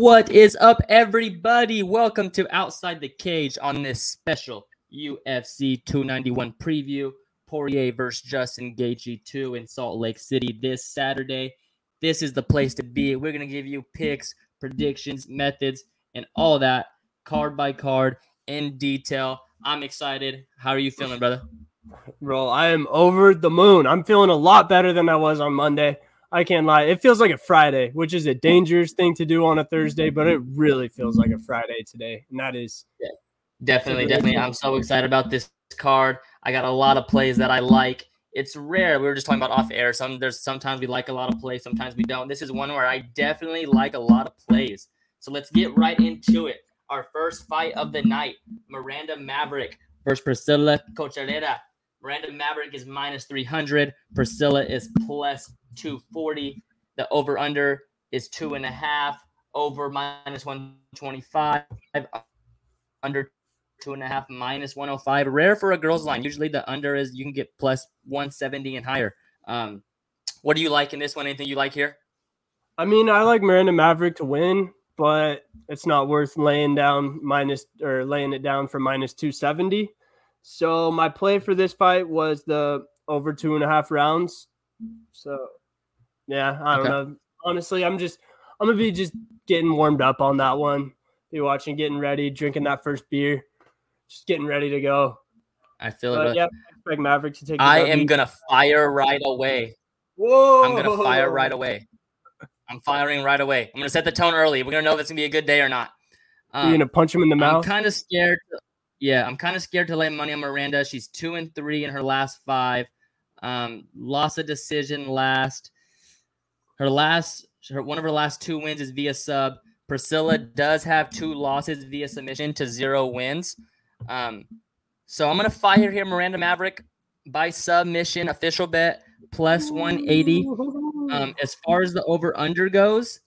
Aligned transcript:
What 0.00 0.30
is 0.30 0.56
up, 0.62 0.80
everybody? 0.88 1.82
Welcome 1.82 2.30
to 2.30 2.48
Outside 2.56 3.02
the 3.02 3.10
Cage 3.10 3.58
on 3.60 3.82
this 3.82 4.02
special 4.02 4.66
UFC 4.90 5.84
291 5.84 6.54
preview. 6.54 7.10
Poirier 7.46 7.92
versus 7.92 8.22
Justin 8.22 8.74
Gaethje 8.74 9.22
2 9.26 9.56
in 9.56 9.66
Salt 9.66 9.98
Lake 9.98 10.18
City 10.18 10.58
this 10.62 10.86
Saturday. 10.86 11.54
This 12.00 12.22
is 12.22 12.32
the 12.32 12.42
place 12.42 12.72
to 12.76 12.82
be. 12.82 13.14
We're 13.14 13.32
going 13.32 13.46
to 13.46 13.52
give 13.52 13.66
you 13.66 13.84
picks, 13.92 14.34
predictions, 14.58 15.28
methods, 15.28 15.84
and 16.14 16.24
all 16.34 16.58
that 16.60 16.86
card 17.26 17.54
by 17.54 17.74
card 17.74 18.16
in 18.46 18.78
detail. 18.78 19.38
I'm 19.62 19.82
excited. 19.82 20.46
How 20.56 20.70
are 20.70 20.78
you 20.78 20.92
feeling, 20.92 21.18
brother? 21.18 21.42
Bro, 22.22 22.48
I 22.48 22.68
am 22.68 22.86
over 22.88 23.34
the 23.34 23.50
moon. 23.50 23.86
I'm 23.86 24.04
feeling 24.04 24.30
a 24.30 24.34
lot 24.34 24.66
better 24.66 24.94
than 24.94 25.10
I 25.10 25.16
was 25.16 25.40
on 25.40 25.52
Monday. 25.52 25.98
I 26.32 26.44
can't 26.44 26.66
lie. 26.66 26.82
It 26.82 27.02
feels 27.02 27.20
like 27.20 27.32
a 27.32 27.38
Friday, 27.38 27.90
which 27.92 28.14
is 28.14 28.26
a 28.26 28.34
dangerous 28.34 28.92
thing 28.92 29.14
to 29.16 29.24
do 29.24 29.44
on 29.46 29.58
a 29.58 29.64
Thursday, 29.64 30.10
but 30.10 30.28
it 30.28 30.40
really 30.54 30.88
feels 30.88 31.16
like 31.16 31.30
a 31.30 31.38
Friday 31.38 31.82
today. 31.84 32.24
And 32.30 32.38
that 32.38 32.54
is 32.54 32.84
yeah, 33.00 33.08
definitely, 33.64 34.06
definitely. 34.06 34.38
I'm 34.38 34.52
so 34.52 34.76
excited 34.76 35.06
about 35.06 35.30
this 35.30 35.50
card. 35.76 36.18
I 36.44 36.52
got 36.52 36.64
a 36.64 36.70
lot 36.70 36.96
of 36.96 37.08
plays 37.08 37.36
that 37.38 37.50
I 37.50 37.58
like. 37.58 38.06
It's 38.32 38.54
rare. 38.54 39.00
We 39.00 39.06
were 39.06 39.14
just 39.14 39.26
talking 39.26 39.42
about 39.42 39.50
off 39.50 39.70
air. 39.72 39.92
Some 39.92 40.20
there's 40.20 40.40
sometimes 40.40 40.80
we 40.80 40.86
like 40.86 41.08
a 41.08 41.12
lot 41.12 41.34
of 41.34 41.40
plays, 41.40 41.64
sometimes 41.64 41.96
we 41.96 42.04
don't. 42.04 42.28
This 42.28 42.42
is 42.42 42.52
one 42.52 42.70
where 42.70 42.86
I 42.86 43.00
definitely 43.14 43.66
like 43.66 43.94
a 43.94 43.98
lot 43.98 44.26
of 44.26 44.32
plays. 44.48 44.86
So 45.18 45.32
let's 45.32 45.50
get 45.50 45.76
right 45.76 45.98
into 45.98 46.46
it. 46.46 46.58
Our 46.90 47.06
first 47.12 47.48
fight 47.48 47.74
of 47.74 47.92
the 47.92 48.02
night: 48.02 48.36
Miranda 48.68 49.16
Maverick 49.16 49.78
versus 50.04 50.24
Priscila 50.24 50.78
Cachoeira. 50.94 51.56
Miranda 52.02 52.32
Maverick 52.32 52.72
is 52.72 52.86
minus 52.86 53.24
300. 53.24 53.92
Priscila 54.14 54.64
is 54.64 54.88
plus 55.06 55.52
240. 55.76 56.62
The 56.96 57.08
over 57.10 57.38
under 57.38 57.82
is 58.12 58.28
two 58.28 58.54
and 58.54 58.64
a 58.64 58.70
half. 58.70 59.22
Over 59.54 59.90
minus 59.90 60.46
125. 60.46 61.62
Under 63.02 63.32
two 63.80 63.94
and 63.94 64.02
a 64.02 64.06
half 64.06 64.28
minus 64.28 64.76
105. 64.76 65.26
Rare 65.26 65.56
for 65.56 65.72
a 65.72 65.78
girls 65.78 66.04
line. 66.04 66.22
Usually 66.22 66.48
the 66.48 66.68
under 66.70 66.94
is 66.94 67.14
you 67.14 67.24
can 67.24 67.32
get 67.32 67.50
plus 67.58 67.86
170 68.04 68.76
and 68.76 68.86
higher. 68.86 69.14
Um, 69.48 69.82
what 70.42 70.56
do 70.56 70.62
you 70.62 70.70
like 70.70 70.92
in 70.92 70.98
this 70.98 71.16
one? 71.16 71.26
Anything 71.26 71.48
you 71.48 71.56
like 71.56 71.74
here? 71.74 71.96
I 72.78 72.84
mean, 72.84 73.08
I 73.10 73.22
like 73.22 73.42
Miranda 73.42 73.72
Maverick 73.72 74.16
to 74.16 74.24
win, 74.24 74.72
but 74.96 75.44
it's 75.68 75.86
not 75.86 76.08
worth 76.08 76.36
laying 76.36 76.74
down 76.74 77.20
minus 77.22 77.66
or 77.82 78.04
laying 78.04 78.32
it 78.32 78.42
down 78.42 78.68
for 78.68 78.78
minus 78.78 79.12
270. 79.12 79.90
So 80.42 80.90
my 80.90 81.08
play 81.08 81.38
for 81.38 81.54
this 81.54 81.72
fight 81.72 82.08
was 82.08 82.44
the 82.44 82.86
over 83.08 83.32
two 83.32 83.54
and 83.54 83.64
a 83.64 83.68
half 83.68 83.90
rounds. 83.90 84.48
So 85.12 85.48
yeah, 86.30 86.58
I 86.62 86.76
don't 86.76 86.86
okay. 86.86 86.88
know. 86.88 87.16
Honestly, 87.44 87.84
I'm 87.84 87.98
just 87.98 88.18
I'm 88.60 88.68
gonna 88.68 88.78
be 88.78 88.92
just 88.92 89.12
getting 89.46 89.74
warmed 89.74 90.00
up 90.00 90.20
on 90.20 90.36
that 90.38 90.56
one. 90.58 90.92
Be 91.32 91.40
watching, 91.40 91.76
getting 91.76 91.98
ready, 91.98 92.30
drinking 92.30 92.64
that 92.64 92.82
first 92.82 93.04
beer, 93.10 93.44
just 94.08 94.26
getting 94.26 94.46
ready 94.46 94.70
to 94.70 94.80
go. 94.80 95.18
I 95.80 95.90
feel 95.90 96.14
it. 96.20 96.36
Yeah, 96.36 96.48
expect 96.70 97.00
Maverick 97.00 97.34
to 97.34 97.46
take. 97.46 97.60
I 97.60 97.80
am 97.80 98.06
gonna 98.06 98.30
fire 98.48 98.92
right 98.92 99.20
away. 99.24 99.76
Whoa! 100.16 100.64
I'm 100.64 100.76
gonna 100.76 100.96
fire 101.02 101.30
right 101.30 101.52
away. 101.52 101.88
I'm 102.68 102.80
firing 102.80 103.24
right 103.24 103.40
away. 103.40 103.70
I'm 103.74 103.80
gonna 103.80 103.90
set 103.90 104.04
the 104.04 104.12
tone 104.12 104.34
early. 104.34 104.62
We're 104.62 104.72
gonna 104.72 104.82
know 104.82 104.94
if 104.94 105.00
it's 105.00 105.10
gonna 105.10 105.16
be 105.16 105.24
a 105.24 105.28
good 105.28 105.46
day 105.46 105.60
or 105.60 105.68
not. 105.68 105.90
Um, 106.52 106.68
You're 106.68 106.78
gonna 106.78 106.88
punch 106.88 107.14
him 107.14 107.22
in 107.22 107.28
the 107.28 107.36
mouth. 107.36 107.64
I'm 107.64 107.70
kind 107.70 107.86
of 107.86 107.94
scared. 107.94 108.38
Yeah, 109.00 109.26
I'm 109.26 109.36
kind 109.36 109.56
of 109.56 109.62
scared 109.62 109.88
to 109.88 109.96
lay 109.96 110.08
money 110.10 110.32
on 110.32 110.40
Miranda. 110.40 110.84
She's 110.84 111.08
two 111.08 111.34
and 111.36 111.52
three 111.54 111.84
in 111.84 111.90
her 111.90 112.02
last 112.02 112.40
five. 112.44 112.86
Um, 113.42 113.88
lost 113.96 114.38
a 114.38 114.42
decision 114.42 115.08
last. 115.08 115.70
Her 116.80 116.88
last, 116.88 117.46
her, 117.68 117.82
one 117.82 117.98
of 117.98 118.04
her 118.04 118.10
last 118.10 118.40
two 118.40 118.58
wins 118.58 118.80
is 118.80 118.90
via 118.90 119.12
sub. 119.12 119.56
Priscila 119.86 120.38
does 120.38 120.82
have 120.82 121.10
two 121.10 121.34
losses 121.34 121.84
via 121.84 122.08
submission 122.08 122.54
to 122.54 122.66
zero 122.66 123.06
wins. 123.06 123.54
Um, 124.08 124.46
so 125.04 125.28
I'm 125.28 125.36
gonna 125.36 125.50
fire 125.50 125.90
here 125.90 126.06
Miranda 126.06 126.38
Maverick 126.38 126.82
by 127.28 127.50
submission 127.50 128.30
official 128.30 128.66
bet 128.66 129.02
plus 129.30 129.70
180. 129.70 130.46
Um, 131.10 131.34
as 131.42 131.54
far 131.66 131.82
as 131.82 131.92
the 131.92 132.02
over 132.04 132.34
under 132.38 132.70
goes, 132.70 133.20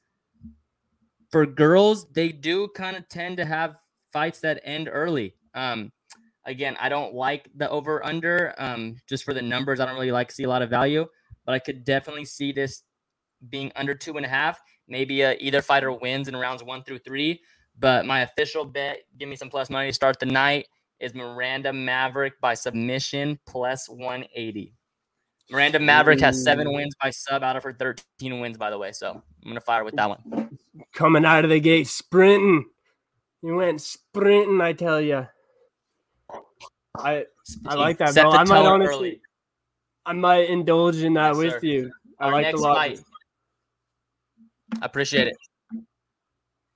for 1.30 1.46
girls, 1.46 2.12
they 2.12 2.30
do 2.30 2.70
kind 2.70 2.98
of 2.98 3.08
tend 3.08 3.38
to 3.38 3.46
have 3.46 3.76
fights 4.12 4.40
that 4.40 4.62
end 4.64 4.90
early. 4.92 5.36
Um, 5.54 5.92
again, 6.46 6.76
I 6.80 6.90
don't 6.90 7.14
like 7.14 7.52
the 7.56 7.70
over 7.70 8.04
under 8.04 8.56
um, 8.58 8.96
just 9.08 9.24
for 9.24 9.36
the 9.36 9.44
numbers. 9.44 9.80
I 9.80 9.86
don't 9.86 9.94
really 9.94 10.12
like 10.12 10.32
see 10.32 10.44
a 10.44 10.50
lot 10.50 10.64
of 10.64 10.72
value, 10.72 11.06
but 11.46 11.54
I 11.54 11.60
could 11.60 11.84
definitely 11.84 12.26
see 12.26 12.52
this 12.52 12.82
being 13.50 13.72
under 13.76 13.94
two 13.94 14.18
and 14.18 14.26
a 14.26 14.30
half. 14.30 14.60
Maybe 14.88 15.24
uh, 15.24 15.36
either 15.40 15.62
fighter 15.62 15.92
wins 15.92 16.28
in 16.28 16.36
rounds 16.36 16.64
one 16.64 16.84
through 16.84 17.00
three. 17.00 17.42
But 17.80 18.06
my 18.06 18.22
official 18.22 18.66
bet, 18.66 19.00
give 19.18 19.28
me 19.30 19.36
some 19.36 19.50
plus 19.50 19.70
money 19.70 19.90
to 19.90 19.94
start 19.94 20.20
the 20.20 20.26
night, 20.28 20.68
is 21.00 21.14
Miranda 21.14 21.74
Maverick 21.74 22.40
by 22.40 22.54
submission 22.54 23.40
plus 23.48 23.90
180. 23.90 24.74
Miranda 25.52 25.80
Maverick 25.80 26.22
has 26.22 26.44
seven 26.44 26.72
wins 26.74 26.96
by 27.02 27.10
sub 27.10 27.44
out 27.44 27.56
of 27.56 27.64
her 27.64 27.74
13 27.74 28.40
wins, 28.40 28.58
by 28.58 28.70
the 28.70 28.78
way. 28.78 28.92
So 28.92 29.10
I'm 29.12 29.22
going 29.44 29.56
to 29.56 29.62
fire 29.62 29.84
with 29.84 29.96
that 29.96 30.10
one. 30.10 30.58
Coming 30.94 31.26
out 31.26 31.44
of 31.44 31.50
the 31.50 31.60
gate 31.60 31.88
sprinting. 31.88 32.66
You 33.42 33.56
went 33.56 33.82
sprinting, 33.82 34.62
I 34.62 34.74
tell 34.74 35.02
you. 35.02 35.28
I 36.98 37.26
I 37.66 37.76
like 37.76 37.98
that, 37.98 38.14
bro. 38.14 38.32
I 38.32 38.44
might 38.46 38.66
honestly, 38.66 38.96
early. 38.96 39.22
I 40.06 40.14
might 40.14 40.50
indulge 40.50 40.98
in 40.98 41.14
that 41.16 41.30
yes, 41.30 41.38
with 41.38 41.52
sir. 41.54 41.60
you. 41.64 41.92
I 42.20 42.26
Our 42.26 42.32
like 42.32 42.56
the 42.56 42.62
lot. 42.62 42.78
Fight. 42.78 43.00
I 44.82 44.86
appreciate 44.86 45.28
it. 45.28 45.38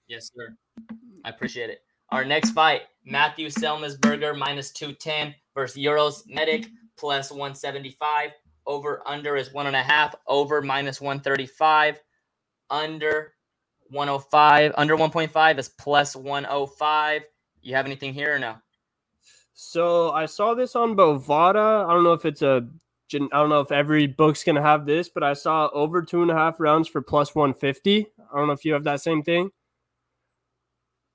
Yes, 0.07 0.29
sir. 0.35 0.55
I 1.25 1.29
appreciate 1.29 1.69
it. 1.69 1.79
Our 2.09 2.23
next 2.23 2.51
fight: 2.51 2.83
Matthew 3.05 3.47
Semelsberger 3.47 4.37
minus 4.37 4.71
two 4.71 4.93
ten 4.93 5.35
versus 5.53 5.77
Uros 5.77 6.23
Medic 6.27 6.67
plus 6.97 7.31
one 7.31 7.55
seventy 7.55 7.91
five. 7.91 8.31
Over 8.65 9.01
under 9.05 9.35
is 9.35 9.53
one 9.53 9.67
and 9.67 9.75
a 9.75 9.83
half. 9.83 10.15
Over 10.27 10.61
minus 10.61 11.01
one 11.01 11.19
thirty 11.19 11.45
oh 11.45 11.55
five. 11.57 11.99
Under 12.69 13.33
105. 13.89 14.73
Under 14.77 14.97
1.5 14.97 15.57
is 15.57 15.69
plus 15.69 16.15
105. 16.15 17.21
You 17.61 17.75
have 17.75 17.85
anything 17.85 18.13
here 18.13 18.35
or 18.35 18.39
no? 18.39 18.55
So 19.53 20.11
I 20.11 20.25
saw 20.25 20.53
this 20.53 20.75
on 20.75 20.95
Bovada. 20.95 21.85
I 21.85 21.93
don't 21.93 22.03
know 22.03 22.13
if 22.13 22.25
it's 22.25 22.41
a 22.41 22.67
I 23.13 23.17
don't 23.17 23.49
know 23.49 23.61
if 23.61 23.71
every 23.71 24.07
book's 24.07 24.43
gonna 24.43 24.61
have 24.61 24.85
this, 24.85 25.09
but 25.09 25.23
I 25.23 25.33
saw 25.33 25.69
over 25.73 26.01
two 26.01 26.21
and 26.21 26.31
a 26.31 26.35
half 26.35 26.59
rounds 26.59 26.87
for 26.87 27.01
plus 27.01 27.33
150. 27.33 28.07
I 28.19 28.37
don't 28.37 28.47
know 28.47 28.53
if 28.53 28.65
you 28.65 28.73
have 28.73 28.83
that 28.83 29.01
same 29.01 29.23
thing, 29.23 29.49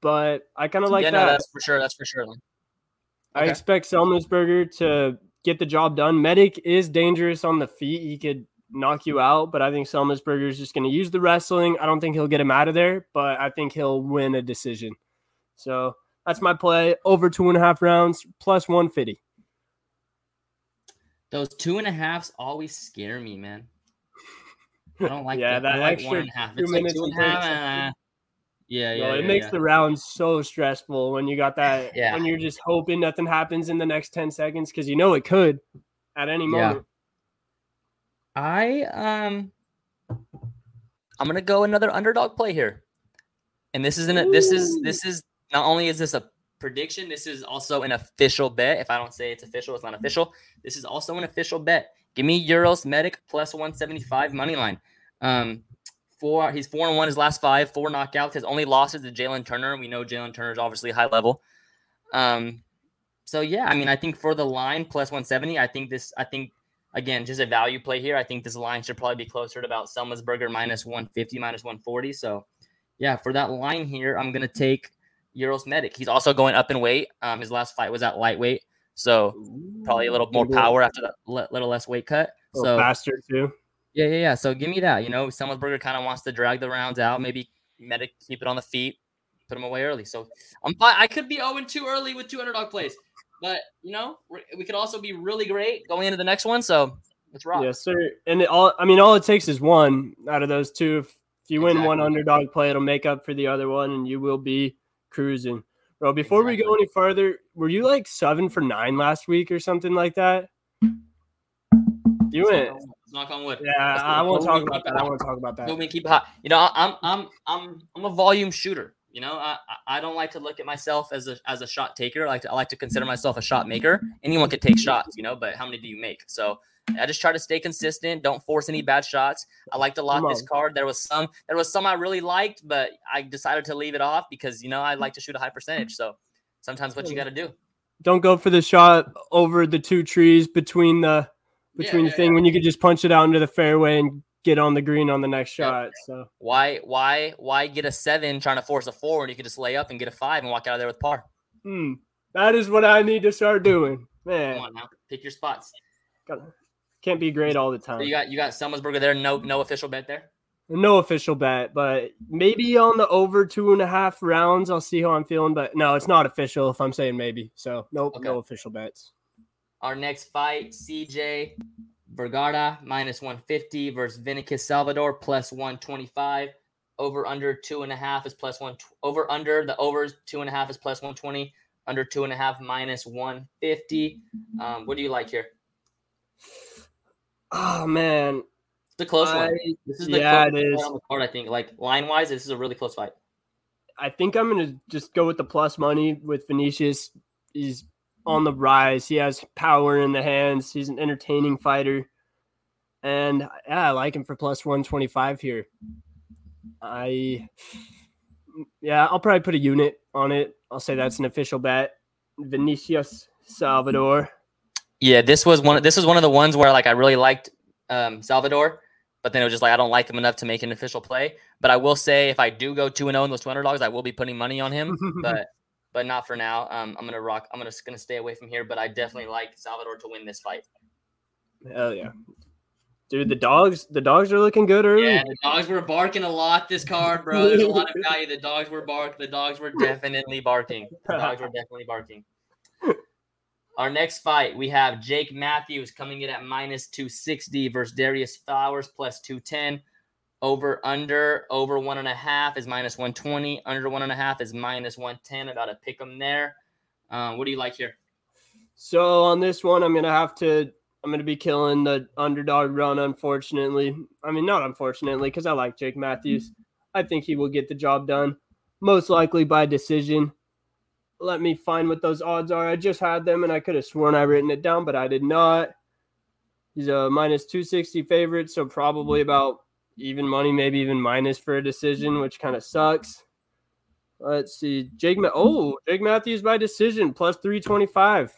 but 0.00 0.42
I 0.56 0.68
kind 0.68 0.84
of 0.84 0.90
like 0.90 1.04
yeah, 1.04 1.10
that. 1.12 1.26
No, 1.26 1.32
that's 1.32 1.48
for 1.50 1.60
sure. 1.60 1.78
That's 1.78 1.94
for 1.94 2.04
sure. 2.04 2.22
Okay. 2.24 2.38
I 3.34 3.44
expect 3.44 3.86
Semelsberger 3.86 4.76
to 4.78 5.18
get 5.44 5.58
the 5.58 5.66
job 5.66 5.96
done. 5.96 6.20
Medic 6.20 6.60
is 6.64 6.88
dangerous 6.88 7.44
on 7.44 7.58
the 7.58 7.66
feet. 7.66 8.02
He 8.02 8.18
could 8.18 8.46
knock 8.70 9.06
you 9.06 9.20
out, 9.20 9.52
but 9.52 9.62
I 9.62 9.70
think 9.70 9.86
Semelsberger 9.86 10.48
is 10.48 10.58
just 10.58 10.74
going 10.74 10.84
to 10.84 10.90
use 10.90 11.10
the 11.10 11.20
wrestling. 11.20 11.76
I 11.80 11.86
don't 11.86 12.00
think 12.00 12.14
he'll 12.14 12.28
get 12.28 12.40
him 12.40 12.50
out 12.50 12.68
of 12.68 12.74
there, 12.74 13.06
but 13.14 13.40
I 13.40 13.50
think 13.50 13.72
he'll 13.72 14.02
win 14.02 14.34
a 14.34 14.42
decision. 14.42 14.92
So 15.56 15.94
that's 16.26 16.40
my 16.40 16.54
play. 16.54 16.96
Over 17.04 17.30
two 17.30 17.48
and 17.48 17.56
a 17.56 17.60
half 17.60 17.82
rounds, 17.82 18.24
plus 18.40 18.68
150. 18.68 19.20
Those 21.32 21.48
two 21.54 21.78
and 21.78 21.86
a 21.86 21.90
halves 21.90 22.30
always 22.38 22.76
scare 22.76 23.18
me, 23.18 23.38
man. 23.38 23.66
I 25.00 25.08
don't 25.08 25.24
like 25.24 25.38
yeah, 25.40 25.58
that. 25.58 25.62
that 25.62 25.80
like 25.80 26.02
one 26.02 26.18
and 26.18 26.28
a 26.28 26.38
half. 26.38 26.52
It's 26.56 26.70
like 26.70 26.94
two 26.94 27.04
and 27.04 27.18
a 27.18 27.22
half. 27.22 27.44
Uh, 27.44 27.92
yeah, 28.68 28.92
yeah. 28.92 29.14
it 29.14 29.20
yeah, 29.22 29.26
makes 29.26 29.46
yeah. 29.46 29.50
the 29.50 29.60
rounds 29.60 30.04
so 30.04 30.42
stressful 30.42 31.12
when 31.12 31.26
you 31.26 31.36
got 31.36 31.56
that. 31.56 31.92
Yeah. 31.96 32.12
When 32.12 32.26
you're 32.26 32.38
just 32.38 32.60
hoping 32.64 33.00
nothing 33.00 33.26
happens 33.26 33.70
in 33.70 33.78
the 33.78 33.86
next 33.86 34.10
10 34.10 34.30
seconds 34.30 34.70
because 34.70 34.88
you 34.88 34.94
know 34.94 35.14
it 35.14 35.24
could 35.24 35.58
at 36.16 36.28
any 36.28 36.46
moment. 36.46 36.84
Yeah. 38.36 38.42
I 38.42 38.82
um 38.84 39.52
I'm 41.18 41.26
gonna 41.26 41.40
go 41.40 41.64
another 41.64 41.90
underdog 41.90 42.36
play 42.36 42.52
here. 42.52 42.82
And 43.74 43.84
this 43.84 43.96
isn't 43.96 44.18
a, 44.18 44.30
this 44.30 44.50
is 44.50 44.80
this 44.82 45.04
is 45.04 45.22
not 45.52 45.64
only 45.64 45.88
is 45.88 45.98
this 45.98 46.14
a 46.14 46.24
prediction, 46.62 47.08
this 47.08 47.26
is 47.26 47.42
also 47.42 47.82
an 47.82 47.92
official 47.92 48.48
bet. 48.48 48.78
If 48.78 48.88
I 48.88 48.96
don't 48.96 49.12
say 49.12 49.32
it's 49.32 49.42
official, 49.42 49.74
it's 49.74 49.84
not 49.84 49.94
official. 49.94 50.32
This 50.62 50.76
is 50.76 50.84
also 50.84 51.18
an 51.18 51.24
official 51.24 51.58
bet. 51.58 51.94
Give 52.14 52.24
me 52.24 52.48
Uros 52.48 52.86
Medic 52.86 53.18
plus 53.28 53.52
175 53.52 54.32
money 54.32 54.54
line. 54.54 54.80
Um, 55.20 55.64
four, 56.20 56.52
he's 56.52 56.68
four 56.68 56.86
and 56.88 56.96
one 56.96 57.08
his 57.08 57.18
last 57.18 57.40
five, 57.40 57.72
four 57.72 57.90
knockouts. 57.90 58.34
His 58.34 58.44
only 58.44 58.64
losses 58.64 59.02
to 59.02 59.10
Jalen 59.10 59.44
Turner. 59.44 59.76
We 59.76 59.88
know 59.88 60.04
Jalen 60.04 60.32
Turner 60.32 60.52
is 60.52 60.58
obviously 60.58 60.92
high 60.92 61.06
level. 61.06 61.42
Um, 62.14 62.62
so 63.24 63.40
yeah, 63.40 63.66
I 63.66 63.74
mean, 63.74 63.88
I 63.88 63.96
think 63.96 64.16
for 64.16 64.34
the 64.34 64.46
line 64.46 64.84
plus 64.84 65.10
170, 65.10 65.58
I 65.58 65.66
think 65.66 65.90
this, 65.90 66.12
I 66.16 66.24
think 66.24 66.52
again, 66.94 67.26
just 67.26 67.40
a 67.40 67.46
value 67.46 67.80
play 67.80 68.00
here. 68.00 68.16
I 68.16 68.22
think 68.22 68.44
this 68.44 68.54
line 68.54 68.82
should 68.82 68.96
probably 68.96 69.24
be 69.24 69.28
closer 69.28 69.60
to 69.60 69.66
about 69.66 69.88
Semelsberger 69.88 70.50
minus 70.50 70.86
150, 70.86 71.40
minus 71.40 71.64
140. 71.64 72.12
So 72.12 72.46
yeah, 72.98 73.16
for 73.16 73.32
that 73.32 73.50
line 73.50 73.88
here, 73.88 74.16
I'm 74.16 74.30
gonna 74.30 74.46
take 74.46 74.90
Uros 75.36 75.66
Medic. 75.66 75.96
He's 75.96 76.08
also 76.08 76.32
going 76.32 76.54
up 76.54 76.70
in 76.70 76.80
weight. 76.80 77.08
Um, 77.22 77.40
his 77.40 77.50
last 77.50 77.74
fight 77.74 77.90
was 77.90 78.02
at 78.02 78.18
lightweight, 78.18 78.62
so 78.94 79.34
probably 79.84 80.06
a 80.06 80.12
little 80.12 80.30
more 80.32 80.46
power 80.46 80.82
after 80.82 81.00
that 81.02 81.14
little 81.26 81.68
less 81.68 81.88
weight 81.88 82.06
cut. 82.06 82.30
So 82.54 82.78
faster 82.78 83.20
too. 83.30 83.52
Yeah, 83.94 84.06
yeah, 84.06 84.16
yeah. 84.16 84.34
So 84.34 84.54
give 84.54 84.70
me 84.70 84.80
that. 84.80 85.04
You 85.04 85.10
know, 85.10 85.26
Semelsberger 85.26 85.80
kind 85.80 85.96
of 85.96 86.04
wants 86.04 86.22
to 86.22 86.32
drag 86.32 86.60
the 86.60 86.68
rounds 86.68 86.98
out, 86.98 87.20
maybe 87.20 87.48
to 87.90 88.08
keep 88.26 88.42
it 88.42 88.48
on 88.48 88.56
the 88.56 88.62
feet, 88.62 88.96
put 89.48 89.56
them 89.56 89.64
away 89.64 89.84
early. 89.84 90.04
So 90.04 90.28
I'm 90.64 90.74
fine. 90.74 90.94
I 90.98 91.06
could 91.06 91.28
be 91.28 91.36
0 91.36 91.64
2 91.66 91.86
early 91.86 92.14
with 92.14 92.28
two 92.28 92.40
underdog 92.40 92.70
plays, 92.70 92.94
but 93.40 93.60
you 93.82 93.92
know 93.92 94.18
we 94.56 94.64
could 94.64 94.74
also 94.74 95.00
be 95.00 95.12
really 95.12 95.46
great 95.46 95.86
going 95.88 96.06
into 96.06 96.16
the 96.16 96.24
next 96.24 96.44
one. 96.44 96.62
So 96.62 96.98
let's 97.32 97.44
rock. 97.44 97.62
Yes, 97.62 97.82
sir. 97.82 98.10
And 98.26 98.42
it 98.42 98.48
all 98.48 98.72
I 98.78 98.84
mean, 98.84 99.00
all 99.00 99.14
it 99.14 99.24
takes 99.24 99.48
is 99.48 99.60
one 99.60 100.14
out 100.30 100.42
of 100.42 100.48
those 100.48 100.70
two. 100.70 100.98
If, 100.98 101.06
if 101.06 101.50
you 101.50 101.60
win 101.60 101.82
one 101.82 102.00
underdog 102.00 102.52
play, 102.52 102.70
it'll 102.70 102.82
make 102.82 103.04
up 103.04 103.24
for 103.24 103.34
the 103.34 103.48
other 103.48 103.68
one, 103.68 103.90
and 103.90 104.06
you 104.06 104.20
will 104.20 104.38
be 104.38 104.76
cruising. 105.12 105.62
Bro, 106.00 106.14
before 106.14 106.40
exactly. 106.40 106.56
we 106.56 106.62
go 106.70 106.74
any 106.74 106.88
further, 106.92 107.38
were 107.54 107.68
you 107.68 107.86
like 107.86 108.08
seven 108.08 108.48
for 108.48 108.60
nine 108.60 108.96
last 108.96 109.28
week 109.28 109.52
or 109.52 109.60
something 109.60 109.94
like 109.94 110.14
that? 110.14 110.48
You 112.32 112.44
went. 112.50 112.70
Knock 113.12 113.30
on 113.30 113.44
wood. 113.44 113.58
Yeah, 113.62 114.02
I 114.02 114.22
won't 114.22 114.42
talk 114.42 114.62
about 114.62 114.84
that. 114.84 114.96
I 114.96 115.02
won't 115.02 115.20
talk 115.20 115.36
about 115.36 115.56
that. 115.58 115.68
Let 115.68 115.78
me 115.78 115.86
keep 115.86 116.06
hot. 116.06 116.26
You 116.42 116.48
know, 116.48 116.70
I'm 116.74 116.94
I'm 117.02 117.28
I'm 117.46 117.82
I'm 117.94 118.04
a 118.06 118.10
volume 118.10 118.50
shooter. 118.50 118.94
You 119.10 119.20
know, 119.20 119.34
I 119.34 119.58
I 119.86 120.00
don't 120.00 120.16
like 120.16 120.30
to 120.32 120.40
look 120.40 120.58
at 120.58 120.64
myself 120.64 121.12
as 121.12 121.28
a 121.28 121.36
as 121.46 121.60
a 121.60 121.66
shot 121.66 121.94
taker. 121.94 122.26
I 122.26 122.30
like 122.30 122.42
to 122.42 122.50
I 122.50 122.54
like 122.54 122.70
to 122.70 122.76
consider 122.76 123.04
myself 123.04 123.36
a 123.36 123.42
shot 123.42 123.68
maker. 123.68 124.00
Anyone 124.22 124.48
could 124.48 124.62
take 124.62 124.78
shots, 124.78 125.16
you 125.16 125.22
know, 125.22 125.36
but 125.36 125.54
how 125.54 125.66
many 125.66 125.76
do 125.76 125.86
you 125.86 126.00
make? 126.00 126.22
So 126.26 126.58
I 126.98 127.06
just 127.06 127.20
try 127.20 127.32
to 127.32 127.38
stay 127.38 127.60
consistent. 127.60 128.22
Don't 128.22 128.42
force 128.42 128.68
any 128.68 128.82
bad 128.82 129.04
shots. 129.04 129.46
I 129.72 129.76
like 129.76 129.94
to 129.94 130.02
lock 130.02 130.28
this 130.28 130.42
card. 130.42 130.74
There 130.74 130.86
was 130.86 131.02
some 131.02 131.28
there 131.48 131.56
was 131.56 131.72
some 131.72 131.86
I 131.86 131.94
really 131.94 132.20
liked, 132.20 132.62
but 132.66 132.90
I 133.12 133.22
decided 133.22 133.64
to 133.66 133.74
leave 133.74 133.94
it 133.94 134.00
off 134.00 134.26
because 134.30 134.62
you 134.62 134.68
know 134.68 134.82
I 134.82 134.94
like 134.94 135.12
to 135.14 135.20
shoot 135.20 135.36
a 135.36 135.38
high 135.38 135.50
percentage. 135.50 135.94
So 135.94 136.16
sometimes 136.60 136.96
what 136.96 137.08
you 137.08 137.16
got 137.16 137.24
to 137.24 137.30
do. 137.30 137.50
Don't 138.02 138.20
go 138.20 138.36
for 138.36 138.50
the 138.50 138.62
shot 138.62 139.12
over 139.30 139.66
the 139.66 139.78
two 139.78 140.02
trees 140.02 140.48
between 140.48 141.02
the 141.02 141.28
between 141.76 142.04
yeah, 142.04 142.10
the 142.10 142.16
thing 142.16 142.30
yeah. 142.30 142.34
when 142.34 142.44
you 142.44 142.52
could 142.52 142.62
just 142.62 142.80
punch 142.80 143.04
it 143.04 143.12
out 143.12 143.24
into 143.24 143.38
the 143.38 143.46
fairway 143.46 144.00
and 144.00 144.22
get 144.44 144.58
on 144.58 144.74
the 144.74 144.82
green 144.82 145.08
on 145.08 145.20
the 145.20 145.28
next 145.28 145.50
shot. 145.50 145.90
So 146.06 146.26
why 146.38 146.80
why 146.82 147.34
why 147.38 147.68
get 147.68 147.84
a 147.84 147.92
seven 147.92 148.40
trying 148.40 148.56
to 148.56 148.62
force 148.62 148.86
a 148.86 148.92
four 148.92 149.20
when 149.20 149.28
you 149.28 149.36
could 149.36 149.44
just 149.44 149.58
lay 149.58 149.76
up 149.76 149.90
and 149.90 149.98
get 149.98 150.08
a 150.08 150.12
five 150.12 150.42
and 150.42 150.50
walk 150.50 150.66
out 150.66 150.74
of 150.74 150.80
there 150.80 150.88
with 150.88 150.98
par? 150.98 151.24
Hmm. 151.62 151.94
That 152.34 152.54
is 152.54 152.68
what 152.68 152.84
I 152.84 153.02
need 153.02 153.22
to 153.22 153.32
start 153.32 153.62
doing. 153.62 154.06
Man. 154.24 154.56
Come 154.56 154.64
on 154.64 154.74
now. 154.74 154.88
Pick 155.08 155.22
your 155.22 155.30
spots. 155.30 155.70
Can't 157.02 157.18
be 157.18 157.30
great 157.30 157.56
all 157.56 157.70
the 157.70 157.78
time. 157.78 157.98
So 157.98 158.04
you 158.04 158.12
got 158.12 158.30
you 158.30 158.36
got 158.36 158.52
Semelsberger 158.52 159.00
there. 159.00 159.14
No 159.14 159.38
no 159.38 159.60
official 159.60 159.88
bet 159.88 160.06
there. 160.06 160.30
No 160.68 160.98
official 160.98 161.34
bet, 161.34 161.74
but 161.74 162.12
maybe 162.30 162.78
on 162.78 162.96
the 162.96 163.06
over 163.08 163.44
two 163.44 163.72
and 163.72 163.82
a 163.82 163.86
half 163.86 164.22
rounds. 164.22 164.70
I'll 164.70 164.80
see 164.80 165.02
how 165.02 165.10
I'm 165.10 165.24
feeling, 165.24 165.52
but 165.52 165.76
no, 165.76 165.96
it's 165.96 166.08
not 166.08 166.24
official. 166.24 166.70
If 166.70 166.80
I'm 166.80 166.92
saying 166.92 167.16
maybe, 167.16 167.50
so 167.56 167.88
nope, 167.92 168.14
okay. 168.16 168.24
no 168.24 168.38
official 168.38 168.70
bets. 168.70 169.12
Our 169.80 169.96
next 169.96 170.30
fight, 170.30 170.70
CJ 170.70 171.54
Vergara 172.14 172.78
minus 172.84 173.20
150 173.20 173.90
versus 173.90 174.20
Vinicius 174.22 174.66
Salvador 174.66 175.14
plus 175.14 175.50
125. 175.50 176.50
Over 176.98 177.26
under 177.26 177.54
two 177.54 177.82
and 177.82 177.90
a 177.90 177.96
half 177.96 178.26
is 178.26 178.34
plus 178.34 178.60
one. 178.60 178.76
Over 179.02 179.30
under 179.30 179.66
the 179.66 179.76
overs 179.78 180.14
two 180.26 180.40
and 180.40 180.48
a 180.48 180.52
half 180.52 180.70
is 180.70 180.76
plus 180.76 181.02
120. 181.02 181.52
Under 181.86 182.04
two 182.04 182.22
and 182.22 182.32
a 182.32 182.36
half 182.36 182.60
minus 182.60 183.04
150. 183.06 184.20
Um, 184.60 184.86
what 184.86 184.96
do 184.96 185.02
you 185.02 185.08
like 185.08 185.28
here? 185.30 185.46
Oh 187.52 187.86
man, 187.86 188.42
it's 188.92 189.00
a 189.00 189.06
close 189.06 189.28
I, 189.28 189.46
one. 189.46 189.58
This 189.86 190.00
is 190.00 190.06
the 190.06 190.18
yeah, 190.18 190.46
it 190.46 190.54
is. 190.54 190.82
on 190.82 190.94
the 190.94 191.00
card. 191.08 191.22
I 191.22 191.26
think 191.26 191.48
like 191.48 191.70
line 191.78 192.08
wise, 192.08 192.30
this 192.30 192.44
is 192.44 192.50
a 192.50 192.56
really 192.56 192.74
close 192.74 192.94
fight. 192.94 193.12
I 193.98 194.10
think 194.10 194.36
I'm 194.36 194.50
gonna 194.50 194.74
just 194.88 195.14
go 195.14 195.26
with 195.26 195.36
the 195.36 195.44
plus 195.44 195.78
money 195.78 196.20
with 196.24 196.46
Vinicius. 196.48 197.10
He's 197.52 197.84
on 198.26 198.44
the 198.44 198.52
rise. 198.52 199.06
He 199.08 199.16
has 199.16 199.44
power 199.54 200.00
in 200.00 200.12
the 200.12 200.22
hands. 200.22 200.72
He's 200.72 200.88
an 200.88 200.98
entertaining 200.98 201.58
fighter. 201.58 202.08
And 203.02 203.48
yeah, 203.68 203.88
I 203.88 203.90
like 203.90 204.14
him 204.14 204.24
for 204.24 204.36
plus 204.36 204.64
125 204.64 205.40
here. 205.40 205.66
I, 206.80 207.48
yeah, 208.80 209.06
I'll 209.06 209.20
probably 209.20 209.40
put 209.40 209.54
a 209.54 209.58
unit 209.58 210.00
on 210.14 210.30
it. 210.30 210.54
I'll 210.70 210.80
say 210.80 210.94
that's 210.94 211.18
an 211.18 211.24
official 211.24 211.58
bet. 211.58 211.92
Vinicius 212.38 213.28
Salvador. 213.42 214.30
Yeah, 215.02 215.20
this 215.20 215.44
was 215.44 215.60
one. 215.60 215.82
This 215.82 215.96
was 215.96 216.06
one 216.06 216.16
of 216.16 216.22
the 216.22 216.30
ones 216.30 216.56
where 216.56 216.70
like 216.70 216.86
I 216.86 216.92
really 216.92 217.16
liked 217.16 217.50
um, 217.90 218.22
Salvador, 218.22 218.78
but 219.24 219.32
then 219.32 219.42
it 219.42 219.44
was 219.44 219.52
just 219.52 219.60
like 219.60 219.72
I 219.72 219.76
don't 219.76 219.90
like 219.90 220.08
him 220.08 220.16
enough 220.16 220.36
to 220.36 220.46
make 220.46 220.62
an 220.62 220.70
official 220.70 221.00
play. 221.00 221.34
But 221.60 221.72
I 221.72 221.76
will 221.76 221.96
say 221.96 222.30
if 222.30 222.38
I 222.38 222.50
do 222.50 222.72
go 222.72 222.88
two 222.88 223.08
and 223.08 223.16
zero 223.16 223.22
oh 223.22 223.24
in 223.24 223.30
those 223.32 223.40
two 223.40 223.50
hundred 223.50 223.64
dollars, 223.64 223.82
I 223.82 223.88
will 223.88 224.04
be 224.04 224.12
putting 224.12 224.38
money 224.38 224.60
on 224.60 224.70
him. 224.70 224.96
but 225.22 225.48
but 225.92 226.06
not 226.06 226.24
for 226.24 226.36
now. 226.36 226.68
Um, 226.70 226.96
I'm 226.96 227.04
gonna 227.04 227.20
rock. 227.20 227.48
I'm 227.52 227.58
gonna 227.58 227.72
gonna 227.84 227.98
stay 227.98 228.18
away 228.18 228.36
from 228.36 228.48
here. 228.48 228.62
But 228.62 228.78
I 228.78 228.86
definitely 228.86 229.28
like 229.28 229.50
Salvador 229.56 229.96
to 229.96 230.08
win 230.08 230.24
this 230.24 230.38
fight. 230.38 230.68
Hell 231.74 231.92
yeah, 231.94 232.10
dude! 233.10 233.28
The 233.28 233.34
dogs, 233.34 233.88
the 233.90 234.00
dogs 234.00 234.32
are 234.32 234.38
looking 234.38 234.66
good 234.66 234.84
early. 234.84 235.02
Yeah, 235.02 235.24
the 235.24 235.36
dogs 235.42 235.66
were 235.66 235.80
barking 235.80 236.22
a 236.22 236.30
lot 236.30 236.68
this 236.68 236.84
card, 236.84 237.24
bro. 237.24 237.48
There's 237.48 237.62
a 237.62 237.66
lot 237.66 237.90
of 237.90 237.96
value. 238.08 238.28
The 238.28 238.38
dogs 238.38 238.70
were 238.70 238.86
bark. 238.86 239.18
The 239.18 239.26
dogs 239.26 239.58
were 239.58 239.72
definitely 239.80 240.38
barking. 240.38 240.86
The 241.08 241.16
dogs 241.16 241.40
were 241.40 241.48
definitely 241.48 241.86
barking. 241.88 242.22
Our 243.78 243.90
next 243.90 244.18
fight, 244.18 244.56
we 244.56 244.68
have 244.68 245.00
Jake 245.00 245.32
Matthews 245.32 245.90
coming 245.90 246.22
in 246.22 246.30
at 246.30 246.44
minus 246.44 246.88
260 246.88 247.68
versus 247.68 247.94
Darrius 247.94 248.36
Flowers 248.36 248.88
plus 248.88 249.20
210. 249.20 249.82
Over 250.42 250.80
under 250.84 251.46
over 251.50 251.78
one 251.78 251.98
and 251.98 252.08
a 252.08 252.14
half 252.14 252.58
is 252.58 252.66
minus 252.66 252.98
120. 252.98 253.62
Under 253.64 253.88
one 253.88 254.02
and 254.02 254.10
a 254.10 254.16
half 254.16 254.40
is 254.40 254.52
minus 254.52 254.98
110. 254.98 255.48
I 255.48 255.54
got 255.54 255.66
to 255.66 255.78
pick 255.84 255.98
them 255.98 256.18
there. 256.18 256.56
Um, 257.10 257.38
what 257.38 257.44
do 257.44 257.52
you 257.52 257.56
like 257.56 257.76
here? 257.76 257.96
So 258.74 259.22
on 259.22 259.38
this 259.38 259.62
one, 259.62 259.82
I'm 259.82 259.94
gonna 259.94 260.10
have 260.10 260.34
to. 260.36 260.70
I'm 261.04 261.10
gonna 261.10 261.22
be 261.22 261.36
killing 261.36 261.84
the 261.84 262.08
underdog 262.16 262.72
run. 262.72 262.98
Unfortunately, 262.98 263.94
I 264.24 264.32
mean 264.32 264.44
not 264.44 264.62
unfortunately, 264.62 265.30
because 265.30 265.46
I 265.46 265.52
like 265.52 265.78
Jake 265.78 265.96
Matthews. 265.96 266.50
I 266.94 267.04
think 267.04 267.24
he 267.24 267.36
will 267.36 267.48
get 267.48 267.68
the 267.68 267.74
job 267.74 268.08
done, 268.08 268.36
most 268.80 269.08
likely 269.08 269.44
by 269.44 269.66
decision. 269.66 270.32
Let 271.22 271.40
me 271.40 271.54
find 271.54 271.88
what 271.88 272.02
those 272.02 272.20
odds 272.20 272.50
are. 272.50 272.68
I 272.68 272.76
just 272.76 272.98
had 273.00 273.24
them, 273.24 273.44
and 273.44 273.52
I 273.52 273.60
could 273.60 273.76
have 273.76 273.84
sworn 273.84 274.14
I 274.14 274.22
written 274.22 274.50
it 274.50 274.60
down, 274.60 274.84
but 274.84 274.96
I 274.96 275.06
did 275.06 275.22
not. 275.22 275.70
He's 276.74 276.88
a 276.88 277.08
minus 277.08 277.44
260 277.46 278.02
favorite, 278.02 278.50
so 278.50 278.64
probably 278.64 279.20
about 279.20 279.58
even 279.98 280.26
money, 280.26 280.50
maybe 280.50 280.78
even 280.78 281.00
minus 281.00 281.38
for 281.38 281.58
a 281.58 281.62
decision, 281.62 282.18
which 282.18 282.40
kind 282.40 282.56
of 282.56 282.64
sucks. 282.64 283.24
Let's 284.18 284.58
see. 284.58 284.90
Jake 284.96 285.18
Ma- 285.18 285.30
Oh, 285.34 285.78
Jake 285.88 286.00
Matthews 286.00 286.42
by 286.42 286.56
decision 286.56 287.12
plus 287.12 287.36
325. 287.36 288.32